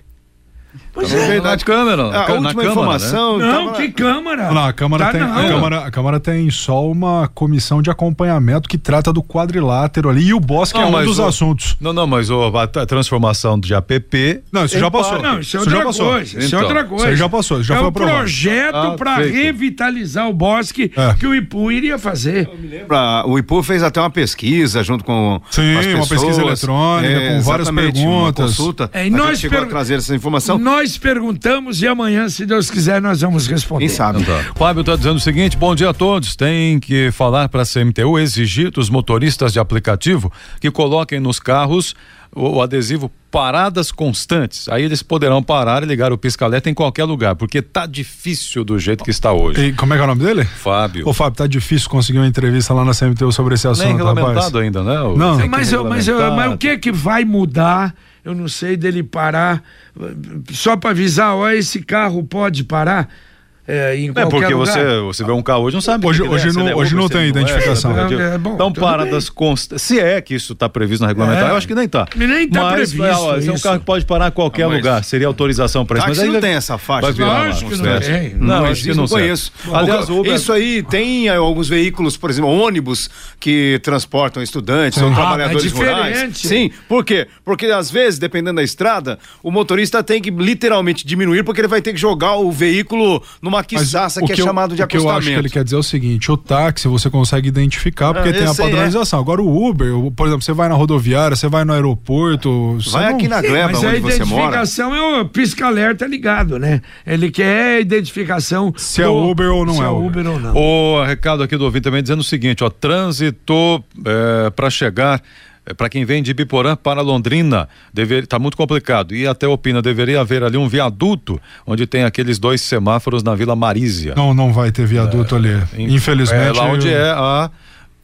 Pois 0.94 1.12
é. 1.12 1.42
Na 1.42 1.58
câmera. 1.58 2.04
A, 2.04 2.30
a 2.30 2.34
última 2.34 2.66
informação. 2.66 3.40
Né? 3.40 3.46
Não, 3.46 3.74
que 3.74 3.90
câmara? 3.90 4.52
Não, 4.52 4.66
a 4.66 4.72
câmara, 4.72 5.06
tá 5.06 5.12
tem, 5.12 5.22
não. 5.22 5.38
A, 5.38 5.48
câmara, 5.50 5.80
a 5.80 5.92
Câmara 5.92 6.20
tem 6.20 6.50
só 6.52 6.88
uma 6.88 7.28
comissão 7.28 7.82
de 7.82 7.90
acompanhamento 7.90 8.70
que 8.70 8.78
trata 8.78 9.12
do 9.12 9.24
quadrilátero 9.24 10.08
ali 10.10 10.28
e 10.28 10.34
o 10.34 10.40
bosque 10.40 10.78
não, 10.80 11.00
é 11.00 11.02
um 11.02 11.06
dos 11.06 11.18
o, 11.18 11.26
assuntos. 11.26 11.76
Não, 11.82 11.92
não, 11.92 12.06
mas 12.06 12.30
o, 12.30 12.44
a, 12.56 12.64
a 12.64 12.86
transformação 12.86 13.60
de 13.60 13.74
APP. 13.74 14.44
Não, 14.52 14.66
isso 14.66 14.78
já 14.78 14.92
passou. 14.92 15.22
Não, 15.22 15.40
isso 15.40 15.58
é 15.58 15.60
outra 15.60 15.90
isso 15.90 16.04
coisa. 16.04 16.24
Isso 16.24 16.40
é 16.40 16.46
então, 16.46 16.60
é 16.60 16.64
outra 16.64 16.84
coisa. 16.84 17.08
Isso 17.08 17.16
já 17.18 17.30
passou, 17.30 17.60
isso 17.60 17.68
já 17.68 17.76
é 17.76 17.80
foi 17.80 17.88
aprovado. 17.88 18.12
É 18.12 18.16
um 18.16 18.20
projeto 18.20 18.76
ah, 18.76 18.96
para 18.96 19.16
revitalizar 19.18 20.30
o 20.30 20.34
bosque 20.34 20.92
é. 20.96 21.14
que 21.16 21.26
o 21.26 21.34
IPU 21.34 21.72
iria 21.72 21.98
fazer. 21.98 22.48
Pra, 22.88 23.24
o 23.26 23.40
IPU 23.40 23.64
fez 23.64 23.82
até 23.82 24.00
uma 24.00 24.12
pesquisa 24.12 24.84
junto 24.84 25.04
com 25.04 25.42
Sim, 25.50 25.76
as 25.76 25.86
pessoas. 25.86 25.96
uma 25.96 26.08
pesquisa 26.08 26.42
eletrônica, 26.42 27.14
é, 27.14 27.36
com 27.36 27.42
várias 27.42 27.70
perguntas. 27.72 28.04
Uma 28.04 28.34
consulta. 28.34 28.90
É, 28.94 29.08
e 29.08 29.10
nós 29.10 29.40
chegou 29.40 29.58
per... 29.58 29.68
a 29.68 29.70
trazer 29.70 29.96
essa 29.96 30.14
informação. 30.14 30.58
Nós 30.58 30.83
Nós 30.84 30.98
perguntamos 30.98 31.82
e 31.82 31.88
amanhã, 31.88 32.28
se 32.28 32.46
Deus 32.46 32.70
quiser, 32.70 33.02
nós 33.02 33.22
vamos 33.22 33.48
responder. 33.48 33.88
Quem 33.88 33.96
sabe? 33.96 34.22
Então, 34.22 34.36
tá. 34.36 34.54
Fábio 34.54 34.82
está 34.82 34.98
dizendo 34.98 35.16
o 35.16 35.20
seguinte: 35.20 35.56
bom 35.56 35.74
dia 35.74 35.92
a 35.92 35.94
todos. 35.94 36.36
Tem 36.36 36.78
que 36.78 37.10
falar 37.10 37.48
para 37.48 37.62
a 37.62 37.66
CMTU 37.66 38.20
exigir 38.20 38.70
dos 38.70 38.90
motoristas 38.90 39.54
de 39.54 39.60
aplicativo 39.60 40.30
que 40.60 40.70
coloquem 40.70 41.22
nos 41.22 41.40
carros 41.40 41.96
o, 42.36 42.58
o, 42.58 42.62
adesivo 42.62 43.12
paradas 43.32 43.92
constantes. 43.92 44.68
Aí 44.70 44.84
eles 44.84 45.02
poderão 45.02 45.42
parar 45.42 45.84
e 45.84 45.86
ligar 45.86 46.12
o 46.12 46.18
pisca-alerta 46.18 46.70
em 46.70 46.74
qualquer 46.74 47.04
lugar, 47.06 47.36
porque 47.36 47.62
tá 47.62 47.86
difícil 47.86 48.63
do 48.63 48.78
jeito 48.78 49.04
que 49.04 49.12
está 49.12 49.32
hoje. 49.32 49.68
E 49.68 49.74
como 49.74 49.94
é 49.94 49.98
que 49.98 50.02
é 50.02 50.04
o 50.04 50.08
nome 50.08 50.24
dele? 50.24 50.44
Fábio. 50.44 51.08
Ô 51.08 51.13
Fábio, 51.13 51.38
tá 51.38 51.48
difícil 51.48 51.90
conseguir 51.90 52.20
uma 52.20 52.28
entrevista 52.28 52.74
lá 52.74 52.84
na 52.86 52.94
CMTU 52.94 53.32
sobre 53.32 53.56
esse 53.56 53.68
assunto, 53.68 53.86
Nem 53.86 53.96
regulamentado 53.96 54.36
rapaz. 54.36 54.56
ainda, 54.56 54.84
né? 54.84 54.96
Não. 54.96 55.48
Mas, 55.48 55.72
mas, 55.72 56.08
mas 56.08 56.54
o 56.54 56.58
que 56.58 56.70
é 56.70 56.78
que 56.78 56.92
vai 56.92 57.25
mudar? 57.25 57.96
Eu 58.24 58.34
não 58.34 58.48
sei 58.48 58.78
dele 58.78 59.04
parar 59.04 59.62
só 60.52 60.78
para 60.78 60.92
avisar, 60.92 61.36
ó, 61.36 61.50
esse 61.50 61.82
carro 61.82 62.24
pode 62.24 62.63
parar. 62.63 63.10
É, 63.65 63.96
em 63.96 64.10
é 64.10 64.25
porque 64.25 64.53
lugar. 64.53 64.74
você, 64.74 65.00
você 65.00 65.24
vê 65.24 65.32
um 65.32 65.41
carro 65.41 65.63
hoje 65.63 65.74
não 65.74 65.82
sabe 65.82 66.05
hoje, 66.05 66.22
hoje, 66.22 66.50
é, 66.50 66.51
não, 66.51 66.67
é 66.67 66.75
hoje 66.75 66.93
não 66.93 67.08
tem 67.08 67.29
identificação. 67.29 67.98
é, 67.98 68.36
é, 68.36 68.38
bom, 68.38 68.55
então 68.55 68.74
paradas 68.74 69.29
constantes 69.29 69.84
se 69.84 69.98
é 69.98 70.20
que 70.20 70.36
isso 70.36 70.51
está 70.51 70.67
previsto 70.67 71.01
na 71.01 71.08
regulamentar 71.08 71.50
eu 71.50 71.55
acho 71.55 71.65
que 71.65 71.74
nem 71.74 71.86
está 71.86 72.05
nem 72.13 72.43
está 72.43 72.74
previsto 72.74 73.01
ó, 73.01 73.38
é 73.38 73.51
um 73.51 73.60
carro 73.60 73.79
que 73.79 73.86
pode 73.86 74.05
parar 74.05 74.27
em 74.27 74.32
qualquer 74.32 74.63
ah, 74.63 74.67
lugar 74.67 75.03
seria 75.05 75.27
autorização 75.27 75.86
para 75.86 76.00
isso 76.00 76.08
mas 76.10 76.20
aí 76.20 76.29
não 76.29 76.41
tem 76.41 76.55
essa 76.55 76.77
faixa 76.77 77.03
vai 77.03 77.13
virar 77.13 77.48
acho 77.48 77.65
que 77.65 77.77
não 77.77 78.00
tem. 78.00 78.36
Não, 78.36 78.96
não 78.96 79.08
conheço. 79.08 79.51
Aliás 79.72 80.08
isso 80.25 80.51
aí 80.51 80.84
tem 80.84 81.29
alguns 81.29 81.70
veículos 81.70 82.17
por 82.17 82.29
exemplo 82.29 82.50
ônibus 82.50 83.10
que 83.39 83.79
transportam 83.82 84.43
estudantes 84.43 85.01
ou 85.01 85.10
ah, 85.10 85.15
trabalhadores 85.15 85.72
rurais. 85.72 86.38
sim 86.38 86.70
por 86.89 87.05
quê? 87.05 87.29
Porque 87.46 87.67
às 87.67 87.89
vezes 87.89 88.20
dependendo 88.20 88.58
da 88.58 88.63
estrada 88.63 89.17
o 89.41 89.50
motorista 89.50 90.03
tem 90.03 90.22
que 90.22 90.29
literalmente 90.29 91.08
diminuir 91.08 91.43
porque 91.43 91.62
ele 91.62 91.70
vai 91.70 91.82
ter 91.82 91.93
que 91.93 92.00
jogar 92.00 92.36
o 92.36 92.51
veículo 92.51 93.24
numa 93.41 93.52
uma 93.53 93.63
quizaça 93.63 94.19
que, 94.22 94.27
que 94.27 94.33
é 94.33 94.36
chamado 94.36 94.75
de 94.75 94.81
o 94.81 94.86
acostamento. 94.86 95.07
O 95.07 95.10
que 95.10 95.13
eu 95.13 95.17
acho 95.17 95.27
que 95.27 95.39
ele 95.39 95.50
quer 95.50 95.63
dizer 95.63 95.75
é 95.75 95.79
o 95.79 95.83
seguinte: 95.83 96.31
o 96.31 96.38
táxi 96.38 96.88
você 96.88 97.10
consegue 97.10 97.48
identificar 97.48 98.13
porque 98.13 98.29
ah, 98.29 98.33
tem 98.33 98.48
a 98.48 98.51
é. 98.51 98.55
padronização. 98.55 99.19
É. 99.19 99.22
Agora 99.22 99.41
o 99.41 99.69
Uber, 99.69 100.12
por 100.15 100.27
exemplo, 100.27 100.43
você 100.43 100.53
vai 100.53 100.69
na 100.69 100.75
rodoviária, 100.75 101.36
você 101.36 101.48
vai 101.48 101.63
no 101.63 101.74
aeroporto. 101.74 102.77
Vai 102.91 103.10
não... 103.10 103.17
aqui 103.17 103.27
na 103.27 103.41
Gleba, 103.41 103.72
Mas 103.74 103.83
onde 103.83 104.00
você 104.00 104.24
mora. 104.25 104.43
a 104.43 104.48
identificação 104.48 104.95
é 104.95 105.22
o 105.22 105.25
pisca-alerta 105.25 106.05
ligado, 106.05 106.60
né? 106.60 106.81
Ele 107.05 107.31
quer 107.31 107.81
identificação. 107.81 108.74
Se 108.77 109.01
é 109.01 109.05
do... 109.05 109.12
é 109.12 109.31
Uber 109.31 109.51
ou 109.51 109.65
não 109.65 109.75
se 109.75 109.81
é, 109.81 109.86
é 109.86 109.89
Uber 109.89 110.27
ou 110.27 110.39
não. 110.39 110.55
O 110.55 111.03
recado 111.03 111.43
aqui 111.43 111.57
do 111.57 111.65
ouvinte 111.65 111.83
também 111.83 112.01
dizendo 112.01 112.19
o 112.19 112.24
seguinte: 112.24 112.63
ó, 112.63 112.69
trânsito 112.69 113.83
é, 114.05 114.50
para 114.50 114.69
chegar 114.69 115.22
para 115.77 115.89
quem 115.89 116.03
vem 116.03 116.22
de 116.22 116.34
Biporã 116.34 116.75
para 116.75 117.01
Londrina, 117.01 117.70
está 117.96 118.38
muito 118.38 118.58
complicado. 118.58 119.15
E 119.15 119.25
até 119.25 119.48
opina, 119.48 119.82
deveria 119.82 120.20
haver 120.20 120.43
ali 120.43 120.58
um 120.58 120.67
viaduto 120.67 121.39
onde 121.65 121.88
tem 121.88 122.03
aqueles 122.03 122.38
dois 122.38 122.62
semáforos 122.62 123.24
na 123.24 123.34
Vila 123.34 123.55
Marísia. 123.55 124.13
Não, 124.15 124.34
não 124.34 124.51
vai 124.51 124.72
ter 124.72 124.86
viaduto 124.86 125.36
é, 125.36 125.38
ali. 125.38 125.63
Infelizmente. 125.77 126.58
É 126.58 126.62
lá 126.62 126.65
onde 126.65 126.88
eu... 126.88 126.98
é 126.98 127.12
a, 127.12 127.51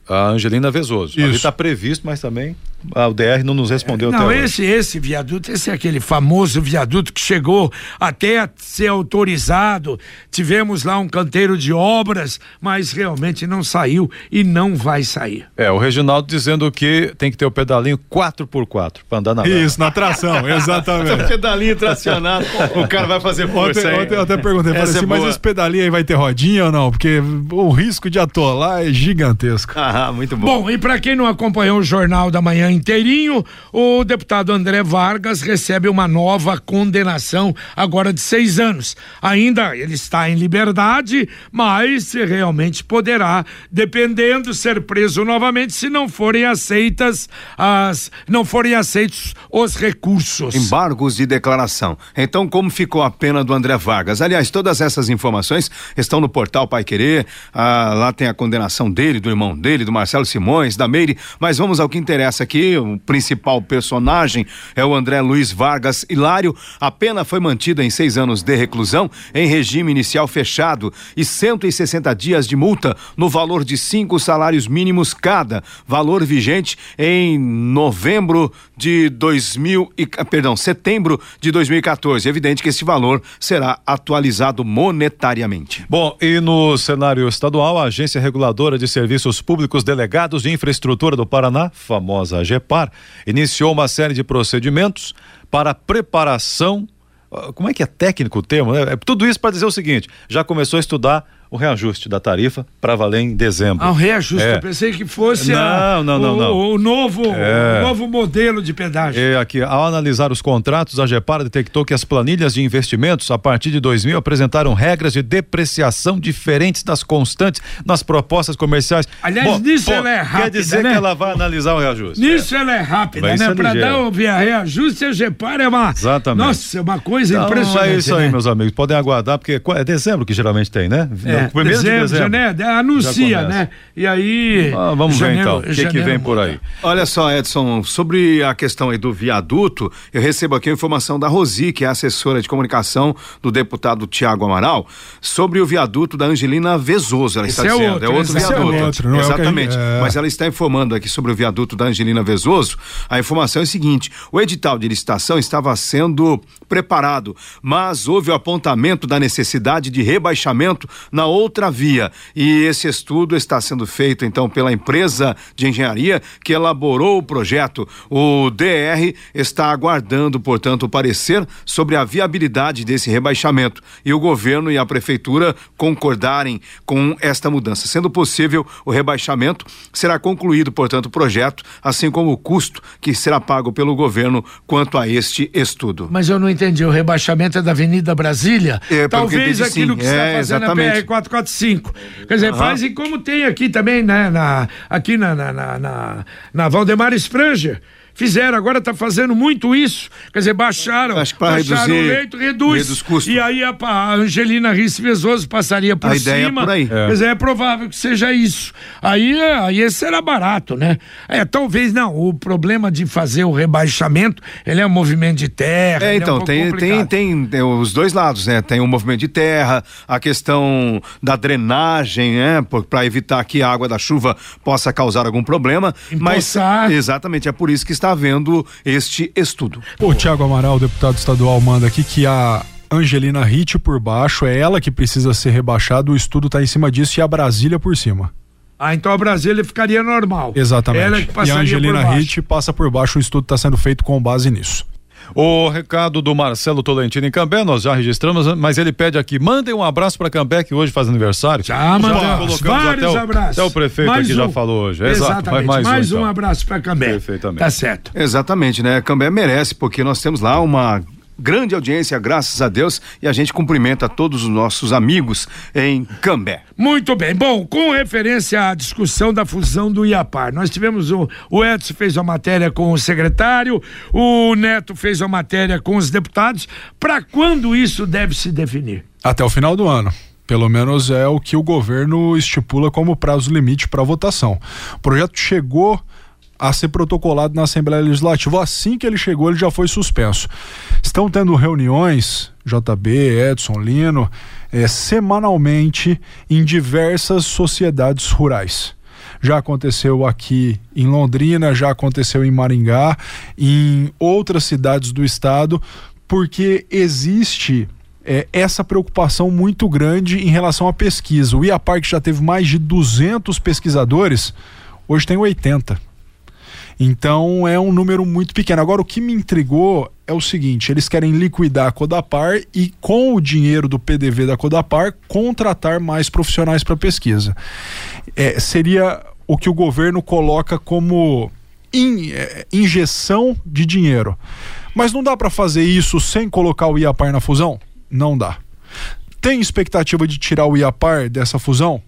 a 0.08 0.28
Angelina 0.30 0.72
Vezoso. 0.72 1.14
Isso. 1.14 1.24
Ali 1.24 1.36
está 1.36 1.52
previsto, 1.52 2.06
mas 2.06 2.22
também 2.22 2.56
o 2.94 3.14
DR 3.14 3.44
não 3.44 3.54
nos 3.54 3.70
respondeu 3.70 4.12
não, 4.12 4.30
até 4.30 4.44
esse, 4.44 4.62
hoje. 4.62 4.72
esse 4.72 5.00
viaduto, 5.00 5.52
esse 5.52 5.70
é 5.70 5.74
aquele 5.74 6.00
famoso 6.00 6.62
viaduto 6.62 7.12
que 7.12 7.20
chegou 7.20 7.72
até 8.00 8.40
a 8.40 8.50
ser 8.56 8.88
autorizado. 8.88 10.00
Tivemos 10.32 10.84
lá 10.84 10.98
um 10.98 11.08
canteiro 11.08 11.58
de 11.58 11.74
obras, 11.74 12.40
mas 12.62 12.92
realmente 12.92 13.46
não 13.46 13.64
saiu 13.64 14.10
e 14.32 14.44
não 14.44 14.76
vai 14.76 15.04
sair. 15.04 15.46
É, 15.58 15.70
o 15.70 15.78
Reginaldo 15.78 16.28
dizendo 16.28 16.72
que 16.72 17.14
tem 17.18 17.30
que 17.30 17.38
ter 17.38 17.46
o 17.46 17.52
pedalinho 17.52 18.00
4x4 18.10 19.00
para 19.10 19.20
andar 19.20 19.36
na 19.36 19.48
Isso, 19.48 19.80
na 19.80 19.92
tração, 19.92 20.48
exatamente. 20.50 21.28
pedalinho 21.28 21.76
tracionado, 21.76 22.46
o 22.76 22.88
cara 22.88 23.08
vai 23.08 23.20
fazer 23.20 23.48
força 23.50 23.80
ontem, 23.88 24.02
ontem 24.02 24.16
eu 24.16 24.22
até 24.22 24.38
perguntei, 24.38 24.74
falei 24.74 24.90
assim, 24.90 25.04
é 25.04 25.06
mas 25.06 25.24
esse 25.26 25.40
pedalinho 25.40 25.84
aí 25.84 25.90
vai 25.90 26.04
ter 26.04 26.14
rodinha 26.14 26.66
ou 26.66 26.72
não? 26.72 26.92
Porque 26.92 27.22
o 27.52 27.70
risco 27.70 28.10
de 28.10 28.20
atolar 28.20 28.84
é 28.86 28.94
gigantesco. 28.94 29.74
Ah, 29.76 30.12
muito 30.14 30.38
bom. 30.38 30.62
Bom, 30.62 30.70
e 30.70 30.78
para 30.78 31.00
quem 31.00 31.16
não 31.16 31.26
acompanhou 31.26 31.80
o 31.80 31.84
Jornal 31.84 32.32
da 32.32 32.42
Manhã 32.42 32.69
inteirinho, 32.70 33.44
o 33.72 34.04
deputado 34.04 34.52
André 34.52 34.84
Vargas 34.84 35.42
recebe 35.42 35.90
uma 35.90 36.08
nova 36.08 36.58
condenação 36.58 37.56
agora 37.76 38.14
de 38.14 38.22
seis 38.22 38.60
anos. 38.60 38.96
Ainda 39.22 39.76
ele 39.76 39.94
está 39.94 40.30
em 40.30 40.36
liberdade, 40.36 41.28
mas 41.52 42.14
realmente 42.14 42.84
poderá, 42.84 43.46
dependendo, 43.72 44.54
ser 44.54 44.82
preso 44.82 45.24
novamente 45.26 45.74
se 45.74 45.90
não 45.90 46.08
forem 46.08 46.46
aceitas 46.46 47.28
as, 47.58 48.12
não 48.28 48.46
forem 48.46 48.76
aceitos 48.76 49.34
os 49.52 49.76
recursos. 49.76 50.56
Embargos 50.56 51.16
de 51.16 51.26
declaração. 51.26 51.98
Então, 52.16 52.48
como 52.48 52.70
ficou 52.70 53.02
a 53.02 53.12
pena 53.12 53.44
do 53.44 53.54
André 53.54 53.78
Vargas? 53.78 54.22
Aliás, 54.22 54.50
todas 54.50 54.82
essas 54.82 55.10
informações 55.10 55.70
estão 55.98 56.20
no 56.20 56.30
portal 56.30 56.68
Pai 56.68 56.84
Querer. 56.84 57.26
Ah, 57.54 57.94
lá 57.96 58.14
tem 58.14 58.28
a 58.28 58.34
condenação 58.34 58.90
dele, 58.90 59.20
do 59.20 59.30
irmão 59.30 59.58
dele, 59.58 59.86
do 59.86 59.92
Marcelo 59.92 60.26
Simões, 60.26 60.76
da 60.76 60.88
Meire. 60.88 61.18
Mas 61.40 61.58
vamos 61.58 61.80
ao 61.80 61.90
que 61.90 61.98
interessa 61.98 62.44
aqui 62.44 62.59
o 62.78 63.00
principal 63.00 63.62
personagem 63.62 64.46
é 64.76 64.84
o 64.84 64.94
André 64.94 65.22
Luiz 65.22 65.52
Vargas 65.52 66.06
Hilário. 66.10 66.56
A 66.80 66.92
pena 66.92 67.24
foi 67.24 67.40
mantida 67.40 67.84
em 67.84 67.90
seis 67.90 68.18
anos 68.18 68.42
de 68.42 68.56
reclusão 68.56 69.10
em 69.34 69.48
regime 69.48 69.92
inicial 69.92 70.28
fechado 70.28 70.94
e 71.16 71.24
160 71.24 72.14
dias 72.16 72.48
de 72.48 72.56
multa 72.56 72.96
no 73.16 73.30
valor 73.30 73.64
de 73.64 73.78
cinco 73.78 74.20
salários 74.20 74.68
mínimos 74.68 75.14
cada, 75.14 75.64
valor 75.88 76.24
vigente 76.24 76.78
em 76.98 77.38
novembro 77.38 78.52
de 78.76 79.10
2000 79.10 79.92
e, 79.98 80.08
perdão, 80.08 80.56
setembro 80.56 81.20
de 81.40 81.52
2014. 81.52 82.28
É 82.28 82.30
evidente 82.30 82.64
que 82.64 82.70
esse 82.70 82.86
valor 82.86 83.22
será 83.40 83.80
atualizado 83.86 84.64
monetariamente. 84.64 85.86
Bom, 85.90 86.18
e 86.22 86.40
no 86.40 86.78
cenário 86.78 87.28
estadual, 87.28 87.78
a 87.78 87.84
Agência 87.86 88.22
Reguladora 88.22 88.78
de 88.78 88.88
Serviços 88.88 89.42
Públicos 89.42 89.84
Delegados 89.84 90.44
de 90.44 90.52
Infraestrutura 90.52 91.16
do 91.16 91.26
Paraná, 91.26 91.72
famosa 91.74 92.44
GEPAR, 92.50 92.92
iniciou 93.26 93.72
uma 93.72 93.88
série 93.88 94.14
de 94.14 94.24
procedimentos 94.24 95.14
para 95.50 95.74
preparação. 95.74 96.88
Ah, 97.32 97.52
como 97.54 97.70
é 97.70 97.74
que 97.74 97.84
é 97.84 97.86
técnico 97.86 98.40
o 98.40 98.44
termo? 98.44 98.74
Né? 98.74 98.94
É 98.94 98.96
tudo 98.98 99.26
isso 99.26 99.40
para 99.40 99.52
dizer 99.52 99.66
o 99.66 99.72
seguinte: 99.72 100.08
já 100.28 100.44
começou 100.44 100.78
a 100.78 100.80
estudar 100.80 101.26
o 101.52 101.58
reajuste 101.58 102.08
da 102.08 102.20
tarifa 102.20 102.66
para 102.80 102.96
valer 102.96 103.22
em 103.22 103.36
dezembro. 103.36 103.84
Ah, 103.84 103.90
o 103.90 103.94
reajuste, 103.94 104.46
é. 104.46 104.56
eu 104.56 104.60
pensei 104.60 104.92
que 104.92 105.06
fosse 105.06 105.52
não, 105.52 105.60
a, 105.60 106.04
não, 106.04 106.20
não, 106.20 106.34
o, 106.34 106.38
não. 106.38 106.58
o, 106.58 106.78
novo, 106.78 107.24
é. 107.26 107.80
o 107.80 107.88
novo 107.88 108.08
modelo 108.08 108.62
de 108.62 108.72
pedágio. 108.72 109.20
É, 109.20 109.36
aqui, 109.36 109.62
ao 109.62 109.86
analisar 109.86 110.32
os 110.32 110.42
contratos, 110.42 111.00
a 111.00 111.08
GEPAR 111.08 111.44
detectou 111.44 111.84
que 111.84 111.94
as 111.94 112.04
planilhas 112.04 112.54
de 112.54 112.62
investimentos 112.62 113.32
a 113.32 113.38
partir 113.38 113.72
de 113.72 113.80
2000 113.80 114.18
apresentaram 114.18 114.74
regras 114.76 115.14
de 115.14 115.24
depreciação 115.24 116.20
diferentes 116.20 116.84
das 116.84 117.04
constantes 117.04 117.62
nas 117.84 118.04
propostas 118.04 118.56
comerciais. 118.56 119.08
Aliás, 119.24 119.50
bom, 119.50 119.60
nisso 119.60 119.90
bom, 119.90 119.98
ela 119.98 120.10
é 120.12 120.22
rápida, 120.22 120.44
Quer 120.44 120.50
dizer 120.52 120.84
né? 120.84 120.92
que 120.92 120.98
ela 120.98 121.16
vai 121.16 121.32
analisar 121.32 121.74
o 121.74 121.80
reajuste. 121.80 122.24
Nisso 122.24 122.56
é. 122.56 122.60
ela 122.60 122.76
é 122.76 122.82
rápida, 122.82 123.28
Vai 123.28 123.38
né? 123.38 123.56
Para 123.56 123.74
dar 123.74 123.98
o 124.02 124.12
reajuste, 124.12 125.06
a 125.06 125.12
GEPAR 125.12 125.60
é 125.60 125.68
uma... 125.68 125.90
Exatamente. 125.90 126.46
Nossa, 126.46 126.78
é 126.78 126.82
uma 126.82 127.00
coisa 127.00 127.34
então, 127.34 127.48
impressionante. 127.48 127.90
É 127.90 127.98
isso 127.98 128.16
aí, 128.16 128.26
né? 128.26 128.32
meus 128.32 128.46
amigos. 128.46 128.74
Podem 128.74 128.96
aguardar, 128.96 129.40
porque 129.40 129.60
é 129.76 129.84
dezembro 129.84 130.26
que 130.26 130.34
geralmente 130.34 130.70
tem, 130.70 130.88
né? 130.88 131.10
É, 131.26 131.39
primeiro 131.48 131.82
dezembro, 131.82 132.08
de 132.08 132.14
dezembro 132.14 132.30
né? 132.30 132.80
Anuncia, 132.80 133.48
né? 133.48 133.70
E 133.96 134.06
aí. 134.06 134.74
Ah, 134.76 134.94
vamos 134.96 135.18
janeiro, 135.18 135.60
ver 135.62 135.72
então. 135.72 135.72
O 135.72 135.76
que, 135.76 135.86
que 135.88 136.02
vem 136.02 136.20
por 136.20 136.38
aí? 136.40 136.60
Olha 136.84 137.06
só, 137.06 137.32
Edson, 137.32 137.84
sobre 137.84 138.44
a 138.44 138.54
questão 138.54 138.90
aí 138.90 138.98
do 138.98 139.12
viaduto, 139.12 139.92
eu 140.14 140.22
recebo 140.22 140.56
aqui 140.56 140.70
a 140.70 140.74
informação 140.74 141.20
da 141.20 141.28
Rosi, 141.28 141.72
que 141.74 141.86
é 141.86 141.88
assessora 141.88 142.42
de 142.42 142.48
comunicação 142.48 143.16
do 143.42 143.52
deputado 143.52 144.08
Tiago 144.08 144.46
Amaral, 144.46 144.88
sobre 145.22 145.60
o 145.60 145.66
viaduto 145.66 146.18
da 146.18 146.26
Angelina 146.26 146.78
Vezoso. 146.78 147.40
Ela 147.40 147.48
está 147.48 147.66
Esse 147.66 147.76
é 147.76 147.78
dizendo. 147.78 148.06
É 148.06 148.10
outro, 148.10 148.14
é 148.14 148.18
outro 148.18 148.34
viaduto. 148.34 148.74
É 148.74 148.86
outro, 148.86 149.16
Exatamente. 149.16 149.78
É... 149.78 150.00
Mas 150.02 150.16
ela 150.16 150.28
está 150.28 150.48
informando 150.48 150.96
aqui 150.96 151.10
sobre 151.10 151.32
o 151.32 151.36
viaduto 151.36 151.76
da 151.76 151.86
Angelina 151.86 152.24
Vezoso. 152.24 152.78
A 153.10 153.20
informação 153.20 153.62
é 153.62 153.64
a 153.64 153.66
seguinte: 153.66 154.12
o 154.32 154.40
edital 154.40 154.78
de 154.78 154.88
licitação 154.88 155.38
estava 155.38 155.76
sendo 155.76 156.42
preparado, 156.68 157.36
mas 157.62 158.08
houve 158.08 158.32
o 158.32 158.34
apontamento 158.34 159.08
da 159.08 159.20
necessidade 159.20 159.90
de 159.90 160.02
rebaixamento 160.02 160.88
na 161.12 161.26
outra 161.30 161.72
via 161.72 162.12
e 162.36 162.64
esse 162.64 162.88
estudo 162.88 163.36
está 163.36 163.60
sendo 163.62 163.86
feito 163.86 164.26
então 164.26 164.50
pela 164.50 164.72
empresa 164.72 165.36
de 165.56 165.68
engenharia 165.68 166.22
que 166.44 166.54
elaborou 166.54 167.18
o 167.18 167.24
projeto. 167.24 167.88
O 168.10 168.50
DR 168.50 169.14
está 169.34 169.72
aguardando, 169.72 170.40
portanto, 170.40 170.84
o 170.84 170.90
parecer 170.90 171.48
sobre 171.66 171.96
a 171.96 172.04
viabilidade 172.04 172.84
desse 172.84 173.10
rebaixamento 173.10 173.82
e 174.04 174.14
o 174.14 174.20
governo 174.20 174.72
e 174.72 174.78
a 174.78 174.86
prefeitura 174.86 175.56
concordarem 175.78 176.62
com 176.86 177.16
esta 177.22 177.50
mudança. 177.50 177.88
Sendo 177.88 178.10
possível 178.10 178.66
o 178.86 178.92
rebaixamento, 178.92 179.66
será 179.94 180.20
concluído, 180.20 180.72
portanto, 180.72 181.08
o 181.08 181.10
projeto, 181.10 181.64
assim 181.82 182.10
como 182.12 182.32
o 182.32 182.38
custo 182.38 182.82
que 183.00 183.14
será 183.14 183.40
pago 183.40 183.72
pelo 183.72 183.96
governo 183.96 184.44
quanto 184.66 184.98
a 184.98 185.08
este 185.08 185.50
estudo. 185.54 186.08
Mas 186.12 186.30
eu 186.30 186.40
não 186.40 186.50
entendi, 186.50 186.84
o 186.84 186.90
rebaixamento 186.90 187.58
é 187.58 187.62
da 187.62 187.72
Avenida 187.72 188.14
Brasília? 188.16 188.82
É, 188.90 189.08
Talvez 189.08 189.62
aquilo 189.62 189.94
sim. 189.94 190.00
que 190.00 190.06
é, 190.06 190.10
está 190.10 190.38
fazendo 190.38 190.64
exatamente. 190.64 190.88
na 190.88 191.02
PR 191.02 191.06
445. 191.28 191.94
Quer 192.28 192.34
dizer, 192.36 192.52
uhum. 192.52 192.58
fazem 192.58 192.94
como 192.94 193.20
tem 193.20 193.46
aqui 193.46 193.70
também, 193.70 194.04
né? 194.04 194.30
Na, 194.30 194.68
aqui 194.90 195.18
na, 195.18 195.36
na, 195.36 195.52
na, 195.52 195.80
na, 195.80 196.26
na 196.54 196.70
Valdemar 196.70 197.14
Spranger 197.14 197.82
fizeram, 198.20 198.58
agora 198.58 198.80
está 198.80 198.94
fazendo 198.94 199.34
muito 199.34 199.74
isso. 199.74 200.10
Quer 200.34 200.40
dizer, 200.40 200.54
baixaram, 200.54 201.16
baixaram 201.16 201.96
o 201.96 202.02
leito, 202.02 202.36
reduz. 202.36 202.82
reduz 202.82 203.02
custo. 203.02 203.32
E 203.32 203.40
aí 203.40 203.64
a, 203.64 203.74
a 203.82 204.16
Angelina 204.16 204.74
Risse 204.74 205.02
Vezoso 205.02 205.48
passaria 205.48 205.96
por 205.96 206.12
a 206.12 206.16
cima. 206.16 206.22
Ideia 206.22 206.48
é 206.48 206.52
por 206.52 206.70
aí. 206.70 206.86
Quer 206.86 207.08
dizer, 207.08 207.28
é 207.28 207.36
provável 207.36 207.88
que 207.88 207.96
seja 207.96 208.34
isso. 208.34 208.74
Aí, 209.02 209.42
aí 209.42 209.80
esse 209.80 210.04
era 210.04 210.22
barato, 210.22 210.76
né? 210.76 210.98
É, 211.30 211.46
talvez 211.46 211.94
não. 211.94 212.14
O 212.14 212.34
problema 212.34 212.92
de 212.92 213.06
fazer 213.06 213.46
o 213.46 213.54
rebaixamento, 213.54 214.44
ele 214.66 214.82
é 214.82 214.86
um 214.86 214.90
movimento 214.90 215.38
de 215.38 215.48
terra. 215.48 216.08
É, 216.08 216.18
então, 216.18 216.40
é 216.40 216.42
um 216.42 216.44
tem, 216.44 216.72
tem, 216.74 217.06
tem, 217.06 217.46
tem, 217.46 217.62
os 217.62 217.94
dois 217.94 218.12
lados, 218.12 218.48
né? 218.48 218.62
Tem 218.62 218.82
o 218.82 218.88
movimento 218.88 219.22
de 219.22 219.30
terra, 219.30 219.82
a 220.06 220.20
questão 220.20 221.02
da 221.24 221.38
drenagem, 221.38 222.36
né? 222.36 222.66
Para 222.90 223.06
evitar 223.06 223.42
que 223.46 223.62
a 223.62 223.70
água 223.72 223.88
da 223.88 223.98
chuva 223.98 224.36
possa 224.62 224.92
causar 224.92 225.26
algum 225.26 225.42
problema. 225.42 225.96
Empoçar. 226.12 226.90
Mas, 226.90 226.92
exatamente, 226.92 227.48
é 227.48 227.54
por 227.54 227.70
isso 227.70 227.86
que 227.86 227.94
está 227.94 228.09
havendo 228.12 228.66
este 228.86 229.32
estudo. 229.36 229.82
O 230.00 230.14
Tiago 230.14 230.44
Amaral, 230.44 230.80
deputado 230.80 231.16
estadual, 231.16 231.60
manda 231.62 231.88
aqui 231.88 232.04
que 232.04 232.26
a 232.26 232.66
Angelina 232.92 233.44
Ritt 233.44 233.78
por 233.78 234.00
baixo, 234.00 234.46
é 234.46 234.58
ela 234.58 234.82
que 234.82 234.90
precisa 234.90 235.34
ser 235.34 235.52
rebaixada, 235.52 236.12
o 236.12 236.16
estudo 236.16 236.48
está 236.48 236.62
em 236.62 236.68
cima 236.68 236.92
disso 236.92 237.20
e 237.20 237.22
a 237.22 237.28
Brasília 237.28 237.80
por 237.80 237.96
cima. 237.96 238.34
Ah, 238.78 238.96
então 238.96 239.12
a 239.12 239.18
Brasília 239.18 239.64
ficaria 239.64 240.02
normal. 240.02 240.54
Exatamente. 240.56 241.04
Ela 241.04 241.22
que 241.22 241.50
e 241.50 241.52
a 241.52 241.56
Angelina 241.58 242.12
Ritt 242.12 242.42
passa 242.42 242.72
por 242.72 242.90
baixo, 242.90 243.20
o 243.20 243.22
estudo 243.22 243.44
está 243.44 243.58
sendo 243.58 243.78
feito 243.78 244.04
com 244.04 244.22
base 244.22 244.50
nisso. 244.50 244.86
O 245.36 245.70
recado 245.70 246.22
do 246.22 246.34
Marcelo 246.34 246.82
Tolentino 246.82 247.28
em 247.28 247.32
Cambé, 247.32 247.64
nós 247.64 247.84
já 247.84 247.94
registramos, 247.94 248.48
mas 248.56 248.78
ele 248.78 248.92
pede 248.92 249.18
aqui, 249.18 249.40
mandem 249.40 249.74
um 249.74 249.84
abraço 249.84 250.18
para 250.18 250.30
Cambé 250.30 250.64
que 250.64 250.74
hoje 250.74 250.92
faz 250.92 251.08
aniversário. 251.08 251.64
Já, 251.64 251.98
mandamos 252.00 252.60
vários 252.60 253.04
até 253.06 253.20
o, 253.20 253.22
abraços. 253.22 253.60
Até 253.60 253.64
o 253.64 253.72
prefeito 253.72 254.08
mais 254.08 254.26
aqui 254.26 254.34
um. 254.34 254.44
já 254.44 254.50
falou 254.50 254.84
hoje. 254.84 255.06
Exatamente, 255.06 255.40
Exato, 255.50 255.68
mais, 255.68 255.84
mais 255.88 256.12
um, 256.12 256.16
então. 256.16 256.28
um 256.28 256.30
abraço 256.30 256.66
para 256.66 256.80
Cambé. 256.80 257.10
Perfeitamente. 257.10 257.60
Tá 257.60 257.70
certo. 257.70 258.12
Exatamente, 258.16 258.84
né? 258.84 259.02
Cambé 259.02 259.30
merece, 259.30 259.76
porque 259.76 260.04
nós 260.04 260.22
temos 260.22 260.42
lá 260.42 260.60
uma 260.60 261.02
grande 261.40 261.74
audiência, 261.74 262.20
graças 262.20 262.62
a 262.62 262.70
Deus, 262.70 263.02
e 263.22 263.28
a 263.28 263.34
gente 263.34 263.54
cumprimenta 263.54 264.10
todos 264.10 264.44
os 264.44 264.50
nossos 264.50 264.94
amigos 264.94 265.48
em 265.74 266.06
Cambé. 266.22 266.64
Muito 266.78 267.16
bem. 267.16 267.34
Bom, 267.34 267.66
com 267.66 267.92
referência 267.92 268.70
à 268.70 268.76
discussão 268.76 269.34
da 269.34 269.46
fusão 269.46 269.92
do 269.92 270.06
IAPAR, 270.06 270.54
nós 270.54 270.70
tivemos 270.70 271.12
o, 271.12 271.28
o 271.50 271.64
Edson 271.64 271.94
fez 271.94 272.18
uma 272.18 272.24
matéria 272.24 272.70
com 272.70 272.92
o 272.92 272.98
secretário, 272.98 273.82
o 274.14 274.56
Neto 274.56 274.96
fez 274.96 275.22
uma 275.22 275.28
matéria 275.28 275.80
com 275.80 275.96
os 275.96 276.10
deputados. 276.10 276.68
Para 277.00 277.22
quando 277.22 277.76
isso 277.76 278.06
deve 278.06 278.36
se 278.36 278.52
definir? 278.52 279.06
Até 279.24 279.44
o 279.44 279.50
final 279.50 279.76
do 279.76 279.88
ano. 279.88 280.12
Pelo 280.50 280.68
menos 280.68 281.12
é 281.12 281.28
o 281.28 281.40
que 281.40 281.56
o 281.56 281.62
governo 281.62 282.36
estipula 282.36 282.90
como 282.90 283.16
prazo 283.16 283.54
limite 283.54 283.88
para 283.88 284.02
votação. 284.02 284.60
O 284.96 285.00
projeto 285.00 285.38
chegou 285.38 286.02
a 286.60 286.74
ser 286.74 286.90
protocolado 286.90 287.56
na 287.56 287.64
Assembleia 287.64 288.04
Legislativa. 288.04 288.62
Assim 288.62 288.98
que 288.98 289.08
ele 289.08 289.18
chegou, 289.18 289.50
ele 289.50 289.58
já 289.58 289.72
foi 289.72 289.88
suspenso. 289.88 290.50
Estão 291.02 291.30
tendo 291.30 291.56
reuniões, 291.56 292.52
JB, 292.66 293.10
Edson, 293.52 293.80
Lino, 293.80 294.30
é, 294.72 294.86
semanalmente 294.88 296.20
em 296.50 296.64
diversas 296.66 297.46
sociedades 297.46 298.30
rurais. 298.30 298.94
Já 299.42 299.58
aconteceu 299.58 300.26
aqui 300.26 300.78
em 300.94 301.08
Londrina, 301.08 301.74
já 301.74 301.92
aconteceu 301.92 302.44
em 302.44 302.52
Maringá, 302.52 303.18
em 303.58 304.12
outras 304.20 304.66
cidades 304.66 305.14
do 305.14 305.24
estado, 305.24 305.82
porque 306.28 306.86
existe 306.92 307.88
é, 308.26 308.46
essa 308.52 308.84
preocupação 308.84 309.50
muito 309.50 309.88
grande 309.88 310.40
em 310.40 310.50
relação 310.50 310.90
à 310.90 310.94
pesquisa. 310.94 311.56
O 311.56 311.64
IAPAR, 311.64 312.02
que 312.02 312.10
já 312.10 312.20
teve 312.20 312.44
mais 312.44 312.68
de 312.68 312.78
200 312.78 313.58
pesquisadores, 313.60 314.54
hoje 315.08 315.26
tem 315.26 315.38
80 315.38 316.09
então 317.00 317.66
é 317.66 317.80
um 317.80 317.94
número 317.94 318.26
muito 318.26 318.54
pequeno. 318.54 318.82
Agora, 318.82 319.02
o 319.02 319.06
que 319.06 319.22
me 319.22 319.32
intrigou 319.32 320.12
é 320.28 320.34
o 320.34 320.42
seguinte: 320.42 320.92
eles 320.92 321.08
querem 321.08 321.32
liquidar 321.32 321.88
a 321.88 321.92
Codapar 321.92 322.62
e, 322.76 322.94
com 323.00 323.34
o 323.34 323.40
dinheiro 323.42 323.88
do 323.88 323.98
PDV 323.98 324.46
da 324.46 324.58
Codapar, 324.58 325.14
contratar 325.28 326.00
mais 326.00 326.30
profissionais 326.30 326.84
para 326.84 326.98
pesquisa. 326.98 327.56
É, 328.36 328.60
seria 328.60 329.24
o 329.48 329.58
que 329.58 329.70
o 329.70 329.74
governo 329.74 330.22
coloca 330.22 330.78
como 330.78 331.50
in, 331.94 332.32
é, 332.32 332.68
injeção 332.74 333.56
de 333.66 333.86
dinheiro. 333.86 334.38
Mas 334.94 335.14
não 335.14 335.24
dá 335.24 335.38
para 335.38 335.50
fazer 335.50 335.84
isso 335.84 336.20
sem 336.20 336.50
colocar 336.50 336.88
o 336.88 336.98
IAPAR 336.98 337.32
na 337.32 337.40
fusão? 337.40 337.80
Não 338.12 338.38
dá. 338.38 338.58
Tem 339.40 339.62
expectativa 339.62 340.28
de 340.28 340.38
tirar 340.38 340.66
o 340.66 340.76
IAPAR 340.76 341.30
dessa 341.30 341.58
fusão? 341.58 342.02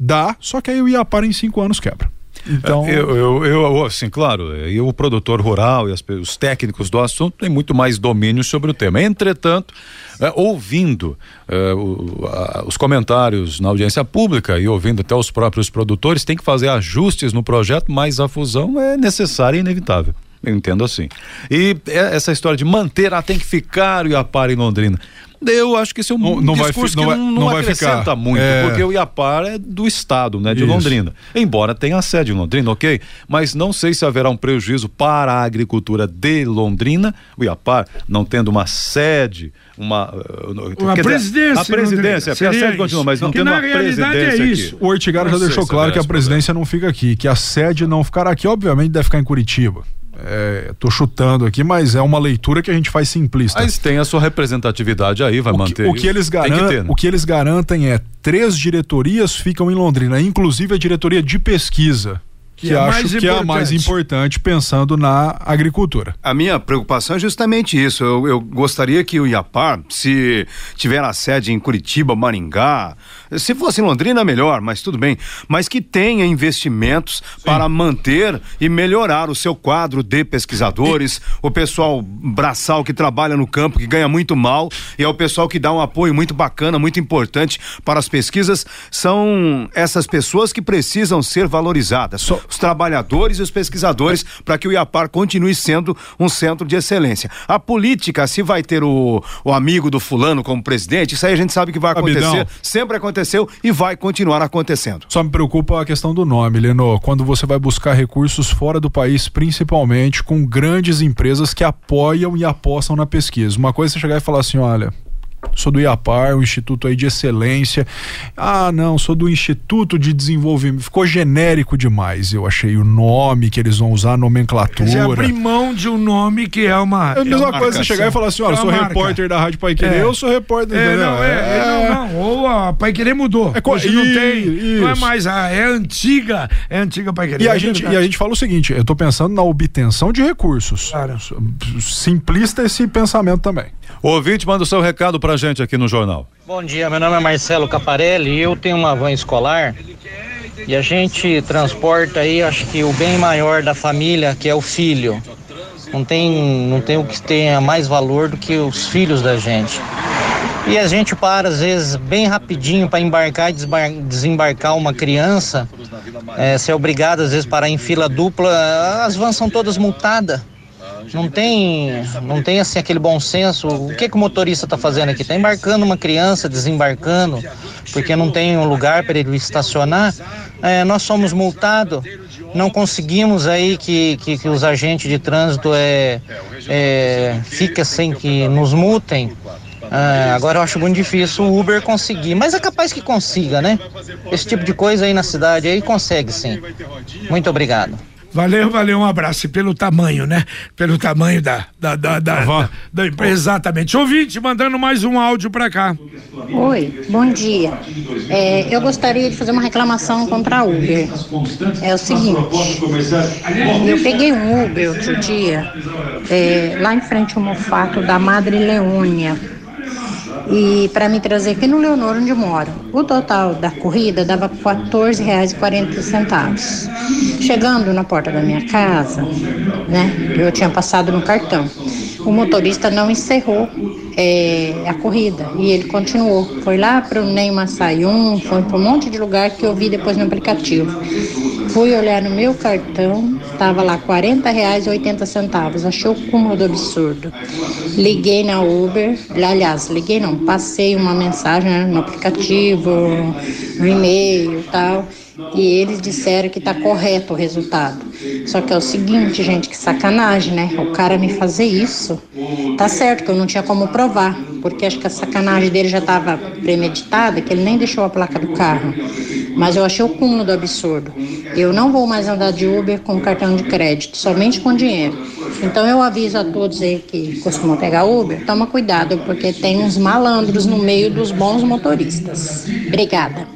Dá, 0.00 0.36
só 0.40 0.60
que 0.60 0.70
aí 0.70 0.82
o 0.82 0.88
IAPAR 0.88 1.22
em 1.22 1.32
cinco 1.32 1.60
anos 1.60 1.78
quebra. 1.78 2.10
Então, 2.46 2.88
eu, 2.88 3.16
eu, 3.16 3.44
eu, 3.46 3.84
assim, 3.84 4.10
claro, 4.10 4.68
e 4.68 4.80
o 4.80 4.92
produtor 4.92 5.40
rural 5.40 5.88
e 5.88 5.92
as, 5.92 6.02
os 6.20 6.36
técnicos 6.36 6.90
do 6.90 6.98
assunto 6.98 7.36
têm 7.38 7.48
muito 7.48 7.74
mais 7.74 7.98
domínio 7.98 8.42
sobre 8.42 8.70
o 8.70 8.74
tema. 8.74 9.00
Entretanto, 9.00 9.72
é, 10.20 10.32
ouvindo 10.34 11.16
é, 11.48 11.72
o, 11.72 12.26
a, 12.26 12.64
os 12.66 12.76
comentários 12.76 13.60
na 13.60 13.68
audiência 13.68 14.04
pública 14.04 14.58
e 14.58 14.66
ouvindo 14.66 15.00
até 15.00 15.14
os 15.14 15.30
próprios 15.30 15.70
produtores, 15.70 16.24
tem 16.24 16.36
que 16.36 16.44
fazer 16.44 16.68
ajustes 16.68 17.32
no 17.32 17.42
projeto, 17.42 17.90
mas 17.90 18.18
a 18.18 18.26
fusão 18.26 18.80
é 18.80 18.96
necessária 18.96 19.56
e 19.56 19.60
inevitável. 19.60 20.14
Eu 20.42 20.56
entendo 20.56 20.82
assim. 20.82 21.08
E 21.48 21.76
é, 21.86 22.16
essa 22.16 22.32
história 22.32 22.56
de 22.56 22.64
manter, 22.64 23.14
ah, 23.14 23.22
tem 23.22 23.38
que 23.38 23.44
ficar 23.44 24.04
o 24.04 24.08
Iapar 24.08 24.50
em 24.50 24.56
Londrina. 24.56 24.98
Eu 25.46 25.76
acho 25.76 25.94
que 25.94 26.00
esse 26.00 26.12
é 26.12 26.14
um 26.14 26.18
não, 26.18 26.40
não 26.40 26.54
discurso 26.54 26.96
vai, 26.96 27.04
que 27.04 27.10
não, 27.10 27.32
não, 27.32 27.40
não 27.40 27.48
acrescenta 27.56 27.98
ficar. 27.98 28.16
muito, 28.16 28.40
é... 28.40 28.62
porque 28.62 28.82
o 28.82 28.92
Iapar 28.92 29.44
é 29.44 29.58
do 29.58 29.86
estado, 29.86 30.40
né, 30.40 30.54
de 30.54 30.62
Isso. 30.62 30.72
Londrina. 30.72 31.14
Embora 31.34 31.74
tenha 31.74 32.00
sede 32.02 32.32
em 32.32 32.34
Londrina, 32.34 32.70
ok? 32.70 33.00
Mas 33.28 33.54
não 33.54 33.72
sei 33.72 33.94
se 33.94 34.04
haverá 34.04 34.30
um 34.30 34.36
prejuízo 34.36 34.88
para 34.88 35.32
a 35.32 35.42
agricultura 35.42 36.06
de 36.06 36.44
Londrina, 36.44 37.14
o 37.36 37.44
Iapar 37.44 37.86
não 38.08 38.24
tendo 38.24 38.48
uma 38.48 38.66
sede, 38.66 39.52
uma, 39.76 40.14
uh, 40.14 40.82
uma 40.82 40.94
presidência. 40.94 41.60
a 41.60 41.64
presidência, 41.64 42.32
porque 42.34 42.46
a 42.46 42.52
sede 42.52 42.76
continua, 42.76 43.04
mas 43.04 43.20
não 43.20 43.30
tendo 43.30 43.48
uma 43.48 43.64
é 43.64 43.72
presidência 43.72 44.42
é 44.42 44.46
isso. 44.46 44.76
Aqui. 44.76 44.84
O 44.84 44.88
Ortigara 44.88 45.30
já 45.30 45.38
deixou 45.38 45.66
claro 45.66 45.92
que 45.92 45.98
a 45.98 46.04
presidência 46.04 46.52
não 46.54 46.64
fica 46.64 46.88
aqui, 46.88 47.16
que 47.16 47.28
a 47.28 47.34
sede 47.34 47.86
não 47.86 48.04
ficará 48.04 48.30
aqui, 48.30 48.46
obviamente 48.46 48.90
deve 48.90 49.04
ficar 49.04 49.18
em 49.18 49.24
Curitiba. 49.24 49.82
É, 50.24 50.74
tô 50.78 50.90
chutando 50.90 51.44
aqui, 51.44 51.64
mas 51.64 51.94
é 51.94 52.00
uma 52.00 52.18
leitura 52.18 52.62
que 52.62 52.70
a 52.70 52.74
gente 52.74 52.90
faz 52.90 53.08
simplista. 53.08 53.60
Mas 53.60 53.78
tem 53.78 53.98
a 53.98 54.04
sua 54.04 54.20
representatividade 54.20 55.22
aí, 55.22 55.40
vai 55.40 55.52
o 55.52 55.58
manter. 55.58 55.84
Que, 55.84 55.90
o, 55.90 55.94
que 55.94 56.06
eles 56.06 56.28
garantem, 56.28 56.68
ter, 56.68 56.84
né? 56.84 56.86
o 56.88 56.94
que 56.94 57.06
eles 57.06 57.24
garantem 57.24 57.90
é 57.90 58.00
três 58.20 58.56
diretorias 58.56 59.34
ficam 59.34 59.70
em 59.70 59.74
Londrina, 59.74 60.20
inclusive 60.20 60.74
a 60.74 60.78
diretoria 60.78 61.22
de 61.22 61.38
pesquisa 61.38 62.20
que, 62.62 62.68
que 62.68 62.74
é 62.74 62.78
acho 62.78 63.00
que 63.00 63.06
importante. 63.06 63.26
é 63.26 63.38
a 63.38 63.44
mais 63.44 63.72
importante 63.72 64.40
pensando 64.40 64.96
na 64.96 65.36
agricultura. 65.40 66.14
A 66.22 66.32
minha 66.32 66.60
preocupação 66.60 67.16
é 67.16 67.18
justamente 67.18 67.82
isso. 67.82 68.04
Eu, 68.04 68.28
eu 68.28 68.40
gostaria 68.40 69.02
que 69.02 69.18
o 69.18 69.26
IAPAR, 69.26 69.80
se 69.88 70.46
tiver 70.76 71.02
a 71.02 71.12
sede 71.12 71.52
em 71.52 71.58
Curitiba, 71.58 72.14
Maringá, 72.14 72.96
se 73.38 73.54
fosse 73.54 73.80
em 73.80 73.84
Londrina, 73.84 74.24
melhor, 74.24 74.60
mas 74.60 74.82
tudo 74.82 74.98
bem. 74.98 75.16
Mas 75.48 75.68
que 75.68 75.80
tenha 75.80 76.24
investimentos 76.24 77.22
Sim. 77.36 77.44
para 77.44 77.68
manter 77.68 78.40
e 78.60 78.68
melhorar 78.68 79.30
o 79.30 79.34
seu 79.34 79.54
quadro 79.54 80.02
de 80.02 80.24
pesquisadores, 80.24 81.20
o 81.40 81.50
pessoal 81.50 82.02
braçal 82.02 82.84
que 82.84 82.92
trabalha 82.92 83.36
no 83.36 83.46
campo, 83.46 83.78
que 83.78 83.86
ganha 83.86 84.08
muito 84.08 84.36
mal, 84.36 84.68
e 84.98 85.02
é 85.02 85.08
o 85.08 85.14
pessoal 85.14 85.48
que 85.48 85.58
dá 85.58 85.72
um 85.72 85.80
apoio 85.80 86.14
muito 86.14 86.34
bacana, 86.34 86.78
muito 86.78 87.00
importante 87.00 87.58
para 87.84 87.98
as 87.98 88.08
pesquisas. 88.08 88.66
São 88.90 89.68
essas 89.74 90.06
pessoas 90.06 90.52
que 90.52 90.62
precisam 90.62 91.22
ser 91.22 91.46
valorizadas. 91.46 92.22
So 92.22 92.40
os 92.48 92.58
trabalhadores 92.58 93.38
e 93.38 93.42
os 93.42 93.50
pesquisadores 93.50 94.24
para 94.44 94.58
que 94.58 94.68
o 94.68 94.72
IAPAR 94.72 95.08
continue 95.08 95.54
sendo 95.54 95.96
um 96.18 96.28
centro 96.28 96.66
de 96.66 96.76
excelência. 96.76 97.30
A 97.48 97.58
política, 97.58 98.26
se 98.26 98.42
vai 98.42 98.62
ter 98.62 98.82
o, 98.82 99.22
o 99.44 99.52
amigo 99.52 99.90
do 99.90 100.00
fulano 100.00 100.42
como 100.42 100.62
presidente, 100.62 101.14
isso 101.14 101.26
aí 101.26 101.32
a 101.32 101.36
gente 101.36 101.52
sabe 101.52 101.72
que 101.72 101.78
vai 101.78 101.92
acontecer, 101.92 102.24
Abidão. 102.24 102.46
sempre 102.62 102.96
aconteceu 103.22 103.48
e 103.62 103.70
vai 103.70 103.96
continuar 103.96 104.42
acontecendo. 104.42 105.06
Só 105.08 105.22
me 105.22 105.30
preocupa 105.30 105.80
a 105.80 105.84
questão 105.84 106.12
do 106.12 106.24
nome, 106.24 106.60
Leno, 106.60 107.00
quando 107.00 107.24
você 107.24 107.46
vai 107.46 107.58
buscar 107.58 107.94
recursos 107.94 108.50
fora 108.50 108.78
do 108.78 108.90
país, 108.90 109.28
principalmente 109.28 110.22
com 110.22 110.44
grandes 110.44 111.00
empresas 111.00 111.54
que 111.54 111.64
apoiam 111.64 112.36
e 112.36 112.44
apostam 112.44 112.96
na 112.96 113.06
pesquisa. 113.06 113.58
Uma 113.58 113.72
coisa 113.72 113.92
é 113.92 113.94
você 113.94 114.00
chegar 114.00 114.16
e 114.16 114.20
falar 114.20 114.40
assim, 114.40 114.58
olha, 114.58 114.92
sou 115.54 115.72
do 115.72 115.80
IAPAR, 115.80 116.36
um 116.36 116.42
instituto 116.42 116.86
aí 116.86 116.96
de 116.96 117.06
excelência. 117.06 117.86
Ah, 118.36 118.70
não, 118.72 118.98
sou 118.98 119.14
do 119.14 119.28
Instituto 119.28 119.98
de 119.98 120.12
Desenvolvimento. 120.12 120.84
Ficou 120.84 121.06
genérico 121.06 121.76
demais, 121.76 122.32
eu 122.32 122.46
achei 122.46 122.76
o 122.76 122.84
nome 122.84 123.50
que 123.50 123.60
eles 123.60 123.78
vão 123.78 123.90
usar, 123.90 124.12
a 124.12 124.16
nomenclatura. 124.16 124.88
Você 124.88 124.98
abrir 124.98 125.32
mão 125.32 125.74
de 125.74 125.88
um 125.88 125.98
nome 125.98 126.48
que 126.48 126.66
é 126.66 126.76
uma. 126.76 127.14
É 127.14 127.20
a 127.20 127.24
mesma 127.24 127.48
é 127.48 127.58
coisa 127.58 127.78
você 127.78 127.84
chegar 127.84 128.08
e 128.08 128.10
falar 128.10 128.28
assim: 128.28 128.42
olha, 128.42 128.54
é 128.54 128.56
sou 128.56 128.70
marca. 128.70 128.88
repórter 128.88 129.28
da 129.28 129.38
Rádio 129.38 129.58
Pai 129.58 129.74
Querer, 129.74 129.96
é. 129.96 130.02
eu 130.02 130.14
sou 130.14 130.30
repórter. 130.30 130.78
É, 130.78 130.96
não, 130.96 131.22
é, 131.22 131.30
é, 131.30 131.64
não, 131.66 132.08
não, 132.08 132.16
Ou 132.16 132.46
a 132.46 132.72
Pai 132.72 132.92
Querer 132.92 133.14
mudou. 133.14 133.52
É, 133.54 133.62
Hoje 133.68 133.88
e, 133.88 133.92
não 133.92 134.02
tem. 134.02 134.42
Isso. 134.42 134.82
Não 134.82 134.88
é 134.88 134.94
mais, 134.96 135.26
a, 135.26 135.48
é 135.48 135.64
antiga, 135.64 136.48
é 136.68 136.78
antiga 136.78 137.12
Pai 137.12 137.28
Querer. 137.28 137.44
E 137.44 137.48
a, 137.48 137.58
gente, 137.58 137.82
e 137.82 137.96
a 137.96 138.02
gente 138.02 138.16
fala 138.16 138.32
o 138.32 138.36
seguinte: 138.36 138.72
eu 138.72 138.84
tô 138.84 138.94
pensando 138.94 139.34
na 139.34 139.42
obtenção 139.42 140.12
de 140.12 140.22
recursos. 140.22 140.90
Claro. 140.90 141.16
Simplista 141.80 142.62
esse 142.62 142.86
pensamento 142.86 143.40
também. 143.40 143.66
O 144.02 144.08
ouvinte 144.08 144.46
manda 144.46 144.64
o 144.64 144.66
seu 144.66 144.80
recado 144.80 145.20
pra 145.32 145.36
gente 145.38 145.62
aqui 145.62 145.78
no 145.78 145.88
jornal. 145.88 146.26
Bom 146.46 146.62
dia, 146.62 146.90
meu 146.90 147.00
nome 147.00 147.16
é 147.16 147.20
Marcelo 147.20 147.66
Caparelli 147.66 148.32
e 148.32 148.40
eu 148.40 148.54
tenho 148.54 148.76
uma 148.76 148.94
van 148.94 149.10
escolar 149.10 149.74
e 150.68 150.76
a 150.76 150.82
gente 150.82 151.40
transporta 151.42 152.20
aí, 152.20 152.42
acho 152.42 152.66
que 152.66 152.84
o 152.84 152.92
bem 152.92 153.16
maior 153.16 153.62
da 153.62 153.74
família, 153.74 154.36
que 154.38 154.46
é 154.46 154.54
o 154.54 154.60
filho. 154.60 155.22
Não 155.90 156.04
tem, 156.04 156.68
não 156.68 156.82
tem 156.82 156.98
o 156.98 157.04
que 157.04 157.20
tenha 157.22 157.62
mais 157.62 157.86
valor 157.88 158.28
do 158.28 158.36
que 158.36 158.58
os 158.58 158.88
filhos 158.88 159.22
da 159.22 159.38
gente. 159.38 159.80
E 160.66 160.76
a 160.76 160.86
gente 160.86 161.16
para, 161.16 161.48
às 161.48 161.60
vezes, 161.60 161.96
bem 161.96 162.26
rapidinho 162.26 162.86
para 162.86 163.00
embarcar 163.00 163.50
e 163.50 163.54
desembarcar 164.02 164.76
uma 164.76 164.92
criança. 164.92 165.66
É, 166.36 166.58
ser 166.58 166.74
obrigado, 166.74 167.20
às 167.20 167.30
vezes, 167.30 167.46
parar 167.46 167.70
em 167.70 167.78
fila 167.78 168.06
dupla. 168.06 169.02
As 169.04 169.16
vans 169.16 169.34
são 169.34 169.48
todas 169.48 169.78
multadas. 169.78 170.42
Não 171.12 171.28
tem, 171.28 172.04
não 172.22 172.42
tem 172.42 172.60
assim 172.60 172.78
aquele 172.78 172.98
bom 172.98 173.18
senso. 173.18 173.68
O 173.68 173.94
que, 173.96 174.08
que 174.08 174.14
o 174.14 174.18
motorista 174.18 174.66
está 174.66 174.78
fazendo 174.78 175.10
aqui? 175.10 175.22
Está 175.22 175.34
embarcando 175.34 175.84
uma 175.84 175.96
criança, 175.96 176.48
desembarcando, 176.48 177.42
porque 177.92 178.14
não 178.16 178.30
tem 178.30 178.56
um 178.56 178.64
lugar 178.64 179.04
para 179.04 179.18
ele 179.18 179.36
estacionar. 179.36 180.14
É, 180.62 180.84
nós 180.84 181.02
somos 181.02 181.32
multados 181.32 182.02
não 182.54 182.68
conseguimos 182.68 183.46
aí 183.46 183.76
que, 183.76 184.16
que, 184.18 184.38
que, 184.38 184.48
os 184.48 184.62
agentes 184.62 185.08
de 185.08 185.18
trânsito 185.18 185.72
é, 185.74 186.20
é, 186.68 187.40
fica 187.44 187.84
sem 187.84 188.12
que 188.12 188.46
nos 188.48 188.74
multem. 188.74 189.32
Ah, 189.90 190.34
agora 190.34 190.58
eu 190.58 190.62
acho 190.62 190.78
muito 190.78 190.94
difícil 190.94 191.44
o 191.44 191.58
Uber 191.58 191.82
conseguir, 191.82 192.34
mas 192.34 192.54
é 192.54 192.60
capaz 192.60 192.92
que 192.92 193.02
consiga, 193.02 193.60
né? 193.60 193.78
Esse 194.30 194.46
tipo 194.46 194.64
de 194.64 194.72
coisa 194.72 195.04
aí 195.04 195.12
na 195.12 195.22
cidade 195.22 195.68
aí 195.68 195.82
consegue 195.82 196.32
sim. 196.32 196.60
Muito 197.28 197.50
obrigado. 197.50 197.98
Valeu, 198.32 198.70
valeu, 198.70 198.98
um 198.98 199.04
abraço. 199.04 199.46
E 199.46 199.48
pelo 199.48 199.74
tamanho, 199.74 200.26
né? 200.26 200.44
Pelo 200.74 200.96
tamanho 200.96 201.42
da. 201.42 201.66
da, 201.78 201.96
da, 201.96 202.18
da, 202.18 202.44
da, 202.44 202.70
da 202.92 203.06
empresa. 203.06 203.32
Exatamente. 203.32 203.96
Ouvinte, 203.96 204.40
mandando 204.40 204.78
mais 204.78 205.04
um 205.04 205.18
áudio 205.18 205.50
para 205.50 205.70
cá. 205.70 205.96
Oi, 206.50 207.04
bom 207.10 207.30
dia. 207.30 207.72
É, 208.30 208.74
eu 208.74 208.80
gostaria 208.80 209.28
de 209.28 209.36
fazer 209.36 209.52
uma 209.52 209.62
reclamação 209.62 210.26
contra 210.26 210.58
a 210.58 210.64
Uber. 210.64 211.08
É 211.82 211.94
o 211.94 211.98
seguinte: 211.98 212.40
eu 213.86 214.02
peguei 214.02 214.32
um 214.32 214.64
Uber 214.64 214.90
outro 214.90 215.16
dia, 215.20 215.72
é, 216.30 216.78
lá 216.80 216.94
em 216.94 217.00
frente 217.00 217.36
ao 217.36 217.42
Mofato 217.42 218.00
da 218.00 218.18
Madre 218.18 218.58
Leônia 218.58 219.61
e 220.50 220.90
para 220.92 221.08
me 221.08 221.20
trazer 221.20 221.52
aqui 221.52 221.66
no 221.66 221.78
Leonor, 221.78 222.16
onde 222.16 222.28
eu 222.30 222.36
moro. 222.36 222.70
O 222.92 223.04
total 223.04 223.54
da 223.54 223.70
corrida 223.70 224.24
dava 224.24 224.46
R$ 224.46 224.52
14,40. 224.62 227.40
Chegando 227.40 227.92
na 227.92 228.04
porta 228.04 228.30
da 228.30 228.40
minha 228.40 228.66
casa, 228.66 229.22
né, 229.88 230.34
eu 230.36 230.52
tinha 230.52 230.70
passado 230.70 231.12
no 231.12 231.22
cartão. 231.22 231.68
O 232.24 232.30
motorista 232.30 232.88
não 232.88 233.10
encerrou 233.10 233.68
é, 234.16 234.72
a 234.86 234.94
corrida 234.94 235.50
e 235.58 235.70
ele 235.70 235.84
continuou. 235.84 236.44
Foi 236.62 236.78
lá 236.78 237.00
para 237.00 237.20
o 237.20 237.26
Neymar 237.26 237.68
Sayum, 237.68 238.40
foi 238.40 238.62
para 238.62 238.76
um 238.76 238.82
monte 238.82 239.10
de 239.10 239.18
lugar 239.18 239.50
que 239.50 239.66
eu 239.66 239.74
vi 239.74 239.90
depois 239.90 240.16
no 240.16 240.24
aplicativo. 240.24 241.02
Fui 241.70 241.96
olhar 241.96 242.22
no 242.22 242.30
meu 242.30 242.54
cartão, 242.54 243.40
estava 243.62 243.80
lá 243.80 243.94
R$ 243.94 244.50
reais 244.50 244.86
e 244.86 244.90
80 244.90 245.24
centavos. 245.24 245.86
Achei 245.86 246.10
o 246.10 246.14
cúmulo 246.14 246.64
absurdo. 246.64 247.32
Liguei 247.96 248.42
na 248.42 248.60
Uber, 248.60 249.16
aliás, 249.30 249.88
liguei 249.88 250.18
não, 250.18 250.44
passei 250.44 250.96
uma 250.96 251.14
mensagem 251.14 251.70
né, 251.70 251.84
no 251.84 252.00
aplicativo, 252.00 252.90
no 253.78 253.86
e-mail 253.86 254.58
e 254.58 254.62
tal 254.64 255.06
e 255.54 255.60
eles 255.60 256.00
disseram 256.00 256.48
que 256.48 256.58
está 256.58 256.74
correto 256.74 257.32
o 257.32 257.36
resultado. 257.36 258.04
Só 258.46 258.60
que 258.60 258.72
é 258.72 258.76
o 258.76 258.80
seguinte, 258.80 259.42
gente, 259.42 259.68
que 259.68 259.76
sacanagem, 259.76 260.54
né? 260.54 260.70
O 260.78 260.92
cara 260.92 261.16
me 261.16 261.32
fazer 261.32 261.64
isso. 261.64 262.20
Tá 262.76 262.88
certo 262.88 263.24
que 263.24 263.30
eu 263.30 263.34
não 263.34 263.46
tinha 263.46 263.62
como 263.62 263.88
provar, 263.88 264.38
porque 264.60 264.86
acho 264.86 264.98
que 264.98 265.06
a 265.06 265.10
sacanagem 265.10 265.70
dele 265.70 265.88
já 265.88 265.98
estava 265.98 266.36
premeditada, 266.36 267.40
que 267.40 267.52
ele 267.52 267.62
nem 267.62 267.78
deixou 267.78 268.04
a 268.04 268.10
placa 268.10 268.38
do 268.38 268.48
carro. 268.48 268.94
Mas 269.54 269.76
eu 269.76 269.84
achei 269.84 270.04
o 270.04 270.08
cúmulo 270.08 270.44
do 270.44 270.52
absurdo. 270.52 271.12
Eu 271.54 271.72
não 271.72 271.92
vou 271.92 272.06
mais 272.06 272.28
andar 272.28 272.52
de 272.52 272.66
Uber 272.66 273.00
com 273.00 273.20
cartão 273.20 273.54
de 273.56 273.64
crédito, 273.64 274.16
somente 274.16 274.60
com 274.60 274.74
dinheiro. 274.74 275.16
Então 275.62 275.86
eu 275.86 276.02
aviso 276.02 276.38
a 276.38 276.44
todos 276.44 276.80
aí 276.82 276.98
que 276.98 277.40
costumam 277.40 277.76
pegar 277.76 278.04
Uber, 278.04 278.44
toma 278.44 278.66
cuidado, 278.66 279.18
porque 279.18 279.52
tem 279.52 279.78
uns 279.78 279.96
malandros 279.96 280.66
no 280.66 280.78
meio 280.78 281.10
dos 281.10 281.30
bons 281.30 281.62
motoristas. 281.62 282.66
Obrigada. 282.88 283.46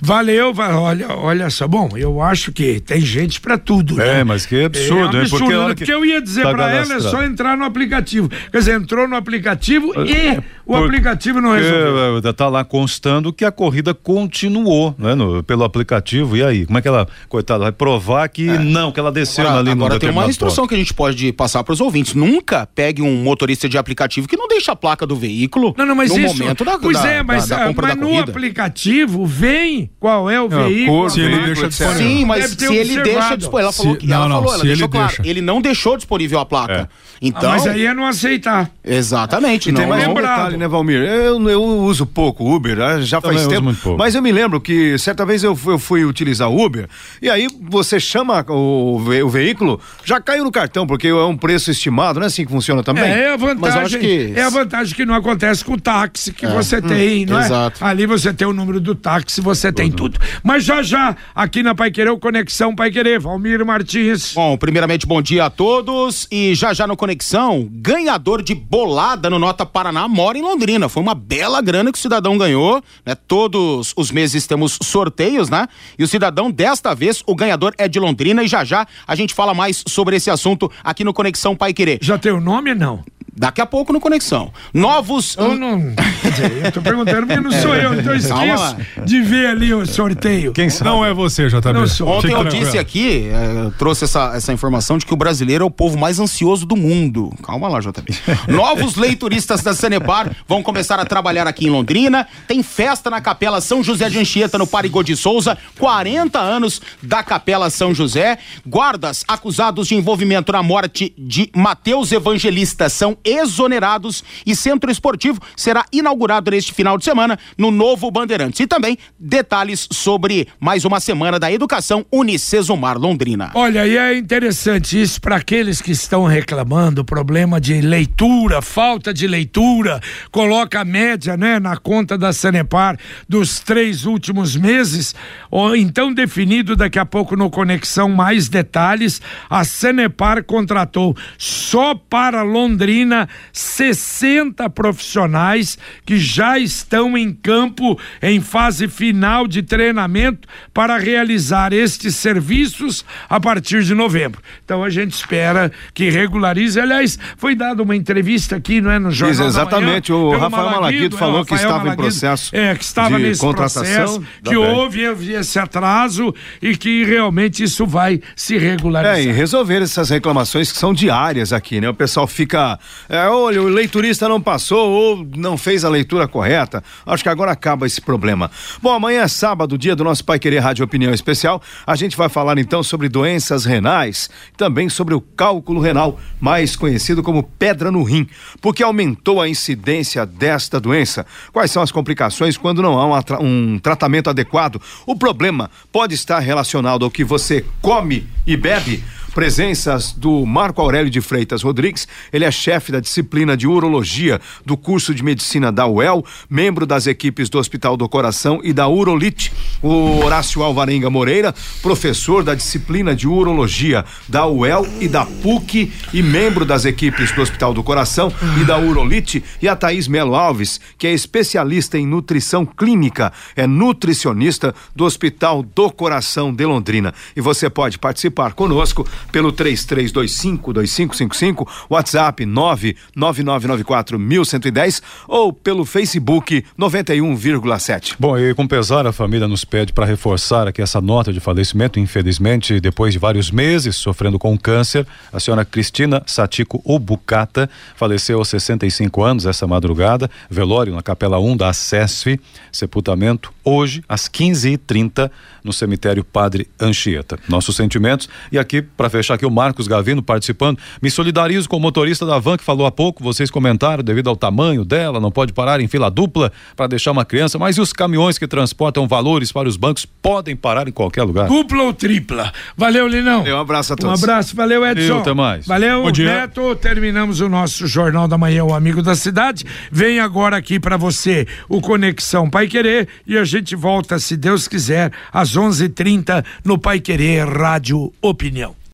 Valeu, 0.00 0.52
olha, 0.56 1.08
olha 1.16 1.50
só. 1.50 1.66
Bom, 1.66 1.90
eu 1.96 2.22
acho 2.22 2.52
que 2.52 2.80
tem 2.80 3.00
gente 3.00 3.40
para 3.40 3.58
tudo. 3.58 4.00
É, 4.00 4.18
né? 4.18 4.24
mas 4.24 4.46
que 4.46 4.64
absurdo, 4.64 5.16
é 5.16 5.22
hein? 5.22 5.28
Porque, 5.28 5.56
né? 5.56 5.74
porque 5.74 5.92
eu 5.92 6.04
ia 6.04 6.20
dizer 6.20 6.42
tá 6.42 6.50
para 6.50 6.72
ela 6.72 6.94
é 6.94 7.00
só 7.00 7.22
entrar 7.22 7.56
no 7.56 7.64
aplicativo. 7.64 8.28
Quer 8.28 8.58
dizer, 8.58 8.74
entrou 8.80 9.08
no 9.08 9.16
aplicativo 9.16 9.92
e 10.06 10.40
o 10.66 10.76
aplicativo 10.76 11.40
não 11.40 11.52
resolveu. 11.52 12.18
Eh, 12.18 12.32
tá 12.32 12.48
lá 12.48 12.64
constando 12.64 13.32
que 13.32 13.44
a 13.44 13.52
corrida 13.52 13.94
continuou, 13.94 14.94
né? 14.98 15.14
No, 15.14 15.42
pelo 15.42 15.64
aplicativo. 15.64 16.36
E 16.36 16.42
aí, 16.42 16.66
como 16.66 16.78
é 16.78 16.82
que 16.82 16.88
ela, 16.88 17.06
coitada, 17.28 17.64
vai 17.64 17.72
provar 17.72 18.28
que 18.28 18.48
é. 18.48 18.58
não, 18.58 18.90
que 18.90 18.98
ela 18.98 19.12
desceu 19.12 19.44
agora, 19.44 19.60
ali 19.60 19.74
no 19.74 19.84
Agora 19.84 20.00
tem 20.00 20.10
uma 20.10 20.26
instrução 20.26 20.64
ponto. 20.64 20.68
que 20.70 20.74
a 20.74 20.78
gente 20.78 20.94
pode 20.94 21.32
passar 21.32 21.62
para 21.62 21.72
os 21.72 21.80
ouvintes. 21.80 22.14
Nunca 22.14 22.66
pegue 22.74 23.02
um 23.02 23.22
motorista 23.22 23.68
de 23.68 23.78
aplicativo 23.78 24.26
que 24.26 24.36
não 24.36 24.48
deixa 24.48 24.72
a 24.72 24.76
placa 24.76 25.06
do 25.06 25.16
veículo 25.16 25.74
não, 25.76 25.86
não, 25.86 25.94
mas 25.94 26.10
no 26.10 26.18
isso, 26.18 26.38
momento 26.38 26.64
da, 26.64 26.78
pois 26.78 27.00
da, 27.00 27.10
é, 27.10 27.22
mas, 27.22 27.46
da, 27.46 27.58
da 27.58 27.66
compra 27.66 27.88
mas 27.88 27.96
da 27.96 28.04
no 28.04 28.18
aplicativo 28.18 29.26
vem 29.26 29.90
qual 29.98 30.30
é 30.30 30.40
o 30.40 30.48
veículo. 30.48 31.10
Se 31.10 31.20
ele 31.20 31.38
deixa 31.44 31.68
disponível. 31.68 32.06
Sim, 32.06 32.24
mas 32.24 32.50
se 32.50 32.74
ele 32.74 33.02
deixa 33.02 33.36
disponível. 33.36 33.60
Ela 33.60 33.72
falou 33.72 33.96
que. 33.96 34.12
Ela 34.12 34.28
falou, 34.28 34.54
ela 34.54 34.64
deixou 34.64 34.88
claro. 34.88 35.14
Ele 35.24 35.40
não 35.40 35.60
deixou 35.60 35.96
disponível 35.96 36.38
a 36.38 36.46
placa. 36.46 36.88
É. 36.90 37.04
Então, 37.20 37.50
ah, 37.50 37.52
mas 37.52 37.66
aí 37.66 37.86
é 37.86 37.94
não 37.94 38.06
aceitar. 38.06 38.70
Exatamente. 38.84 39.68
E 39.68 39.72
não, 39.72 39.80
tem 39.80 39.88
mais 39.88 40.06
um 40.06 40.14
detalhe, 40.14 40.53
né, 40.56 40.68
Valmir? 40.68 41.02
Eu, 41.02 41.48
eu 41.48 41.62
uso 41.62 42.06
pouco 42.06 42.54
Uber, 42.54 42.76
né? 42.76 43.02
já 43.02 43.20
faz 43.20 43.42
Também 43.42 43.74
tempo. 43.74 43.96
Mas 43.96 44.14
eu 44.14 44.22
me 44.22 44.32
lembro 44.32 44.60
que 44.60 44.98
certa 44.98 45.24
vez 45.24 45.42
eu, 45.42 45.58
eu 45.66 45.78
fui 45.78 46.04
utilizar 46.04 46.50
Uber 46.50 46.88
e 47.20 47.28
aí 47.28 47.48
você 47.60 47.98
chama 47.98 48.44
o, 48.48 48.96
o 48.96 49.28
veículo, 49.28 49.80
já 50.04 50.20
caiu 50.20 50.44
no 50.44 50.52
cartão, 50.52 50.86
porque 50.86 51.08
é 51.08 51.14
um 51.14 51.36
preço 51.36 51.70
estimado, 51.70 52.20
não 52.20 52.24
é 52.24 52.28
assim 52.28 52.44
que 52.44 52.50
funciona 52.50 52.82
também? 52.82 53.04
É, 53.04 53.24
é 53.24 53.32
a 53.32 53.36
vantagem, 53.36 54.00
que... 54.00 54.32
é 54.34 54.42
a 54.42 54.50
vantagem 54.50 54.94
que 54.94 55.04
não 55.04 55.14
acontece 55.14 55.64
com 55.64 55.74
o 55.74 55.80
táxi 55.80 56.32
que 56.32 56.46
é. 56.46 56.50
você 56.50 56.80
tem, 56.80 57.24
hum, 57.24 57.30
não 57.30 57.40
é? 57.40 57.44
Exato. 57.44 57.84
Ali 57.84 58.06
você 58.06 58.32
tem 58.32 58.46
o 58.46 58.52
número 58.52 58.80
do 58.80 58.94
táxi, 58.94 59.40
você 59.40 59.72
tem 59.72 59.90
tudo. 59.90 60.18
Mas 60.42 60.64
já 60.64 60.82
já, 60.82 61.16
aqui 61.34 61.62
na 61.62 61.74
Pai 61.74 61.90
Querer, 61.90 62.10
o 62.10 62.18
Conexão 62.18 62.74
Pai 62.74 62.90
Querer, 62.90 63.20
Valmir 63.20 63.64
Martins. 63.64 64.32
Bom, 64.34 64.56
primeiramente, 64.56 65.06
bom 65.06 65.20
dia 65.20 65.46
a 65.46 65.50
todos 65.50 66.26
e 66.30 66.54
já 66.54 66.72
já 66.72 66.86
no 66.86 66.96
Conexão, 66.96 67.68
ganhador 67.70 68.42
de 68.42 68.54
bolada 68.54 69.30
no 69.30 69.38
Nota 69.38 69.64
Paraná 69.64 70.08
mora 70.08 70.38
em 70.38 70.42
Londrina. 70.44 70.88
Foi 70.88 71.02
uma 71.02 71.14
bela 71.14 71.60
grana 71.60 71.90
que 71.90 71.98
o 71.98 72.00
cidadão 72.00 72.36
ganhou, 72.38 72.82
né? 73.04 73.14
Todos 73.14 73.92
os 73.96 74.10
meses 74.10 74.46
temos 74.46 74.78
sorteios, 74.82 75.48
né? 75.48 75.66
E 75.98 76.04
o 76.04 76.08
cidadão, 76.08 76.50
desta 76.50 76.94
vez, 76.94 77.22
o 77.26 77.34
ganhador 77.34 77.74
é 77.78 77.88
de 77.88 77.98
Londrina 77.98 78.44
e 78.44 78.48
já 78.48 78.64
já 78.64 78.86
a 79.06 79.14
gente 79.14 79.34
fala 79.34 79.54
mais 79.54 79.82
sobre 79.86 80.16
esse 80.16 80.30
assunto 80.30 80.70
aqui 80.82 81.02
no 81.02 81.14
Conexão 81.14 81.56
Pai 81.56 81.72
Querer. 81.72 81.98
Já 82.02 82.18
tem 82.18 82.32
o 82.32 82.40
nome 82.40 82.74
não? 82.74 83.02
Daqui 83.36 83.60
a 83.60 83.66
pouco 83.66 83.92
no 83.92 84.00
Conexão. 84.00 84.52
Novos. 84.72 85.36
Eu 85.36 85.56
não. 85.56 85.80
eu 86.64 86.72
tô 86.72 86.80
perguntando, 86.80 87.26
porque 87.26 87.40
não 87.40 87.50
sou 87.50 87.74
eu, 87.74 87.98
então 87.98 88.14
esqueço 88.16 88.76
de 89.04 89.22
ver 89.22 89.46
ali 89.46 89.74
o 89.74 89.84
sorteio. 89.86 90.52
Quem 90.52 90.70
sabe? 90.70 90.90
Não 90.90 91.04
é 91.04 91.12
você, 91.12 91.48
JB. 91.48 91.72
Não 91.72 91.86
sou. 91.86 92.08
Ontem 92.08 92.32
eu 92.32 92.44
disse 92.44 92.78
aqui, 92.78 93.28
é, 93.28 93.70
trouxe 93.76 94.04
essa, 94.04 94.32
essa 94.36 94.52
informação 94.52 94.98
de 94.98 95.04
que 95.04 95.12
o 95.12 95.16
brasileiro 95.16 95.64
é 95.64 95.66
o 95.66 95.70
povo 95.70 95.98
mais 95.98 96.20
ansioso 96.20 96.64
do 96.64 96.76
mundo. 96.76 97.32
Calma 97.42 97.68
lá, 97.68 97.80
JB. 97.80 98.14
Novos 98.48 98.94
leituristas 98.94 99.62
da 99.62 99.74
Sanepar 99.74 100.30
vão 100.46 100.62
começar 100.62 101.00
a 101.00 101.04
trabalhar 101.04 101.46
aqui 101.46 101.66
em 101.66 101.70
Londrina. 101.70 102.28
Tem 102.46 102.62
festa 102.62 103.10
na 103.10 103.20
Capela 103.20 103.60
São 103.60 103.82
José 103.82 104.08
de 104.08 104.18
Anchieta, 104.18 104.58
no 104.58 104.66
Parigô 104.66 105.02
de 105.02 105.16
Souza. 105.16 105.58
40 105.78 106.38
anos 106.38 106.80
da 107.02 107.22
Capela 107.22 107.68
São 107.68 107.92
José. 107.92 108.38
Guardas 108.64 109.24
acusados 109.26 109.88
de 109.88 109.96
envolvimento 109.96 110.52
na 110.52 110.62
morte 110.62 111.12
de 111.18 111.50
Mateus 111.54 112.12
Evangelista 112.12 112.88
são 112.88 113.16
exonerados 113.24 114.22
e 114.44 114.54
centro 114.54 114.90
esportivo 114.90 115.40
será 115.56 115.84
inaugurado 115.92 116.50
neste 116.50 116.72
final 116.72 116.98
de 116.98 117.04
semana 117.04 117.38
no 117.56 117.70
novo 117.70 118.10
Bandeirantes. 118.10 118.60
E 118.60 118.66
também 118.66 118.98
detalhes 119.18 119.88
sobre 119.90 120.48
mais 120.60 120.84
uma 120.84 121.00
semana 121.00 121.38
da 121.38 121.50
educação 121.50 122.04
Unicesumar 122.12 122.98
Londrina. 122.98 123.50
Olha, 123.54 123.86
e 123.86 123.96
é 123.96 124.16
interessante 124.16 125.00
isso 125.00 125.20
para 125.20 125.36
aqueles 125.36 125.80
que 125.80 125.92
estão 125.92 126.24
reclamando, 126.24 127.04
problema 127.04 127.60
de 127.60 127.80
leitura, 127.80 128.60
falta 128.60 129.14
de 129.14 129.26
leitura, 129.26 130.00
coloca 130.30 130.80
a 130.80 130.84
média, 130.84 131.36
né, 131.36 131.58
na 131.58 131.76
conta 131.76 132.18
da 132.18 132.32
Sanepar 132.32 132.98
dos 133.28 133.60
três 133.60 134.04
últimos 134.04 134.56
meses, 134.56 135.14
ou 135.50 135.74
então 135.74 136.12
definido 136.12 136.76
daqui 136.76 136.98
a 136.98 137.06
pouco 137.06 137.36
no 137.36 137.48
Conexão 137.48 138.08
mais 138.08 138.48
detalhes, 138.48 139.20
a 139.48 139.64
Sanepar 139.64 140.44
contratou 140.44 141.16
só 141.38 141.94
para 141.94 142.42
Londrina 142.42 143.13
Londrina 143.14 143.28
60 143.52 144.68
profissionais 144.70 145.78
que 146.04 146.18
já 146.18 146.58
estão 146.58 147.16
em 147.16 147.32
campo 147.32 147.98
em 148.20 148.40
fase 148.40 148.88
final 148.88 149.46
de 149.46 149.62
treinamento 149.62 150.48
para 150.72 150.98
realizar 150.98 151.72
estes 151.72 152.16
serviços 152.16 153.04
a 153.28 153.38
partir 153.38 153.84
de 153.84 153.94
novembro. 153.94 154.42
Então 154.64 154.82
a 154.82 154.90
gente 154.90 155.12
espera 155.12 155.70
que 155.92 156.10
regularize. 156.10 156.80
Aliás, 156.80 157.18
foi 157.36 157.54
dada 157.54 157.82
uma 157.82 157.94
entrevista 157.94 158.56
aqui, 158.56 158.80
não 158.80 158.90
é, 158.90 158.98
no 158.98 159.10
jornal 159.10 159.46
Diz, 159.46 159.54
Exatamente, 159.54 160.12
manhã, 160.12 160.24
o 160.24 160.38
Rafael 160.38 160.70
Malaguido, 160.70 161.16
falou 161.16 161.42
é, 161.42 161.44
que 161.44 161.54
estava 161.54 161.78
Malaguido, 161.78 161.94
em 161.94 161.96
processo 161.96 162.56
é, 162.56 162.74
que 162.74 162.84
estava 162.84 163.18
nesse 163.18 163.40
processo, 163.40 164.22
que 164.42 164.56
houve 164.56 165.02
esse 165.32 165.58
atraso 165.58 166.34
e 166.60 166.76
que 166.76 167.04
realmente 167.04 167.62
isso 167.62 167.86
vai 167.86 168.20
se 168.34 168.56
regularizar. 168.56 169.18
É, 169.18 169.22
e 169.22 169.32
resolver 169.32 169.82
essas 169.82 170.10
reclamações 170.10 170.72
que 170.72 170.78
são 170.78 170.92
diárias 170.92 171.52
aqui, 171.52 171.80
né? 171.80 171.88
O 171.88 171.94
pessoal 171.94 172.26
fica, 172.26 172.78
é, 173.08 173.28
olha, 173.28 173.62
o 173.62 173.68
leiturista 173.68 174.28
não 174.28 174.40
passou 174.40 174.90
ou 174.90 175.28
não 175.36 175.56
fez 175.56 175.84
a 175.84 175.88
leitura 175.88 176.26
correta. 176.26 176.82
Acho 177.04 177.22
que 177.22 177.28
agora 177.28 177.52
acaba 177.52 177.86
esse 177.86 178.00
problema. 178.00 178.50
Bom, 178.80 178.92
amanhã 178.92 179.22
é 179.22 179.28
sábado, 179.28 179.76
dia 179.76 179.94
do 179.94 180.04
nosso 180.04 180.24
Pai 180.24 180.38
Querer 180.38 180.60
Rádio 180.60 180.84
Opinião 180.84 181.12
Especial. 181.12 181.60
A 181.86 181.96
gente 181.96 182.16
vai 182.16 182.28
falar 182.28 182.58
então 182.58 182.82
sobre 182.82 183.08
doenças 183.08 183.64
renais, 183.64 184.30
também 184.56 184.88
sobre 184.88 185.14
o 185.14 185.20
cálculo 185.20 185.80
renal, 185.80 186.18
mais 186.40 186.76
conhecido 186.76 187.22
como 187.22 187.42
pedra 187.42 187.90
no 187.90 188.02
rim, 188.02 188.26
porque 188.60 188.82
aumentou 188.82 189.40
a 189.40 189.48
incidência 189.48 190.24
desta 190.24 190.80
doença. 190.80 191.26
Quais 191.52 191.70
são 191.70 191.82
as 191.82 191.92
complicações 191.92 192.56
quando 192.56 192.82
não 192.82 192.98
há 192.98 193.06
um, 193.40 193.74
um 193.74 193.78
tratamento 193.78 194.30
adequado? 194.30 194.80
O 195.06 195.16
problema 195.16 195.70
pode 195.92 196.14
estar 196.14 196.38
relacionado 196.38 197.04
ao 197.04 197.10
que 197.10 197.24
você 197.24 197.64
come 197.80 198.26
e 198.46 198.56
bebe 198.56 199.02
Presenças 199.34 200.12
do 200.12 200.46
Marco 200.46 200.80
Aurélio 200.80 201.10
de 201.10 201.20
Freitas 201.20 201.60
Rodrigues, 201.60 202.06
ele 202.32 202.44
é 202.44 202.50
chefe 202.52 202.92
da 202.92 203.00
disciplina 203.00 203.56
de 203.56 203.66
urologia 203.66 204.40
do 204.64 204.76
curso 204.76 205.12
de 205.12 205.24
medicina 205.24 205.72
da 205.72 205.88
UEL, 205.88 206.24
membro 206.48 206.86
das 206.86 207.08
equipes 207.08 207.48
do 207.48 207.58
Hospital 207.58 207.96
do 207.96 208.08
Coração 208.08 208.60
e 208.62 208.72
da 208.72 208.88
Urolite. 208.88 209.52
O 209.82 210.24
Horácio 210.24 210.62
Alvarenga 210.62 211.10
Moreira, 211.10 211.52
professor 211.82 212.44
da 212.44 212.54
disciplina 212.54 213.12
de 213.12 213.26
urologia 213.26 214.04
da 214.28 214.46
UEL 214.46 214.86
e 215.00 215.08
da 215.08 215.26
PUC 215.26 215.92
e 216.12 216.22
membro 216.22 216.64
das 216.64 216.84
equipes 216.84 217.32
do 217.32 217.42
Hospital 217.42 217.74
do 217.74 217.82
Coração 217.82 218.32
e 218.60 218.64
da 218.64 218.78
Urolite. 218.78 219.42
E 219.60 219.66
a 219.66 219.74
Thaís 219.74 220.06
Melo 220.06 220.36
Alves, 220.36 220.80
que 220.96 221.08
é 221.08 221.12
especialista 221.12 221.98
em 221.98 222.06
nutrição 222.06 222.64
clínica, 222.64 223.32
é 223.56 223.66
nutricionista 223.66 224.72
do 224.94 225.04
Hospital 225.04 225.64
do 225.64 225.90
Coração 225.90 226.54
de 226.54 226.64
Londrina. 226.64 227.12
E 227.34 227.40
você 227.40 227.68
pode 227.68 227.98
participar 227.98 228.52
conosco 228.52 229.04
pelo 229.30 229.52
33252555, 229.52 231.68
WhatsApp 231.88 232.44
999941110 232.44 235.00
ou 235.28 235.52
pelo 235.52 235.84
Facebook 235.84 236.64
91,7. 236.78 238.14
Bom, 238.18 238.38
e 238.38 238.54
com 238.54 238.66
pesar 238.66 239.06
a 239.06 239.12
família 239.12 239.46
nos 239.48 239.64
pede 239.64 239.92
para 239.92 240.06
reforçar 240.06 240.68
aqui 240.68 240.82
essa 240.82 241.00
nota 241.00 241.32
de 241.32 241.40
falecimento, 241.40 241.98
infelizmente, 241.98 242.80
depois 242.80 243.12
de 243.12 243.18
vários 243.18 243.50
meses 243.50 243.96
sofrendo 243.96 244.38
com 244.38 244.56
câncer, 244.58 245.06
a 245.32 245.40
senhora 245.40 245.64
Cristina 245.64 246.22
Satico 246.26 246.82
Obucata 246.84 247.70
faleceu 247.96 248.38
aos 248.38 248.48
65 248.48 249.22
anos 249.22 249.46
essa 249.46 249.66
madrugada, 249.66 250.30
velório 250.50 250.94
na 250.94 251.02
Capela 251.02 251.38
1 251.38 251.56
da 251.56 251.72
SESF, 251.72 252.38
sepultamento 252.70 253.52
hoje 253.64 254.04
às 254.08 254.28
15h30 254.28 255.30
no 255.62 255.72
cemitério 255.72 256.22
Padre 256.22 256.68
Anchieta. 256.78 257.38
Nossos 257.48 257.76
sentimentos 257.76 258.28
e 258.52 258.58
aqui 258.58 258.82
para 258.82 259.08
fechar 259.14 259.34
aqui 259.34 259.46
o 259.46 259.50
Marcos 259.50 259.86
Gavino 259.86 260.22
participando. 260.22 260.78
Me 261.00 261.08
solidarizo 261.10 261.68
com 261.68 261.76
o 261.76 261.80
motorista 261.80 262.26
da 262.26 262.38
van 262.38 262.56
que 262.56 262.64
falou 262.64 262.84
há 262.84 262.90
pouco, 262.90 263.22
vocês 263.22 263.50
comentaram 263.50 264.02
devido 264.02 264.28
ao 264.28 264.34
tamanho 264.34 264.84
dela, 264.84 265.20
não 265.20 265.30
pode 265.30 265.52
parar 265.52 265.80
em 265.80 265.86
fila 265.86 266.10
dupla 266.10 266.50
para 266.74 266.88
deixar 266.88 267.12
uma 267.12 267.24
criança, 267.24 267.58
mas 267.58 267.76
e 267.76 267.80
os 267.80 267.92
caminhões 267.92 268.38
que 268.38 268.46
transportam 268.48 269.06
valores 269.06 269.52
para 269.52 269.68
os 269.68 269.76
bancos 269.76 270.04
podem 270.04 270.56
parar 270.56 270.88
em 270.88 270.92
qualquer 270.92 271.22
lugar? 271.22 271.46
Dupla 271.46 271.84
ou 271.84 271.92
tripla? 271.92 272.52
Valeu, 272.76 273.06
Linão. 273.06 273.44
Um 273.44 273.60
abraço 273.60 273.92
a 273.92 273.96
todos. 273.96 274.20
Um 274.20 274.24
abraço, 274.24 274.56
valeu, 274.56 274.84
Edson. 274.84 275.14
Eu, 275.14 275.18
até 275.20 275.32
mais. 275.32 275.66
Valeu, 275.66 276.10
Neto. 276.10 276.74
Terminamos 276.76 277.40
o 277.40 277.48
nosso 277.48 277.86
Jornal 277.86 278.26
da 278.26 278.36
Manhã, 278.36 278.64
o 278.64 278.74
Amigo 278.74 279.00
da 279.00 279.14
Cidade. 279.14 279.64
Vem 279.92 280.18
agora 280.18 280.56
aqui 280.56 280.80
para 280.80 280.96
você 280.96 281.46
o 281.68 281.80
Conexão 281.80 282.50
Pai 282.50 282.66
Querer 282.66 283.08
e 283.26 283.38
a 283.38 283.44
gente 283.44 283.76
volta, 283.76 284.18
se 284.18 284.36
Deus 284.36 284.66
quiser, 284.66 285.12
às 285.32 285.56
11:30 285.56 286.44
no 286.64 286.78
Pai 286.78 286.98
Querer 287.00 287.46
Rádio 287.46 288.12
Opinião. 288.20 288.74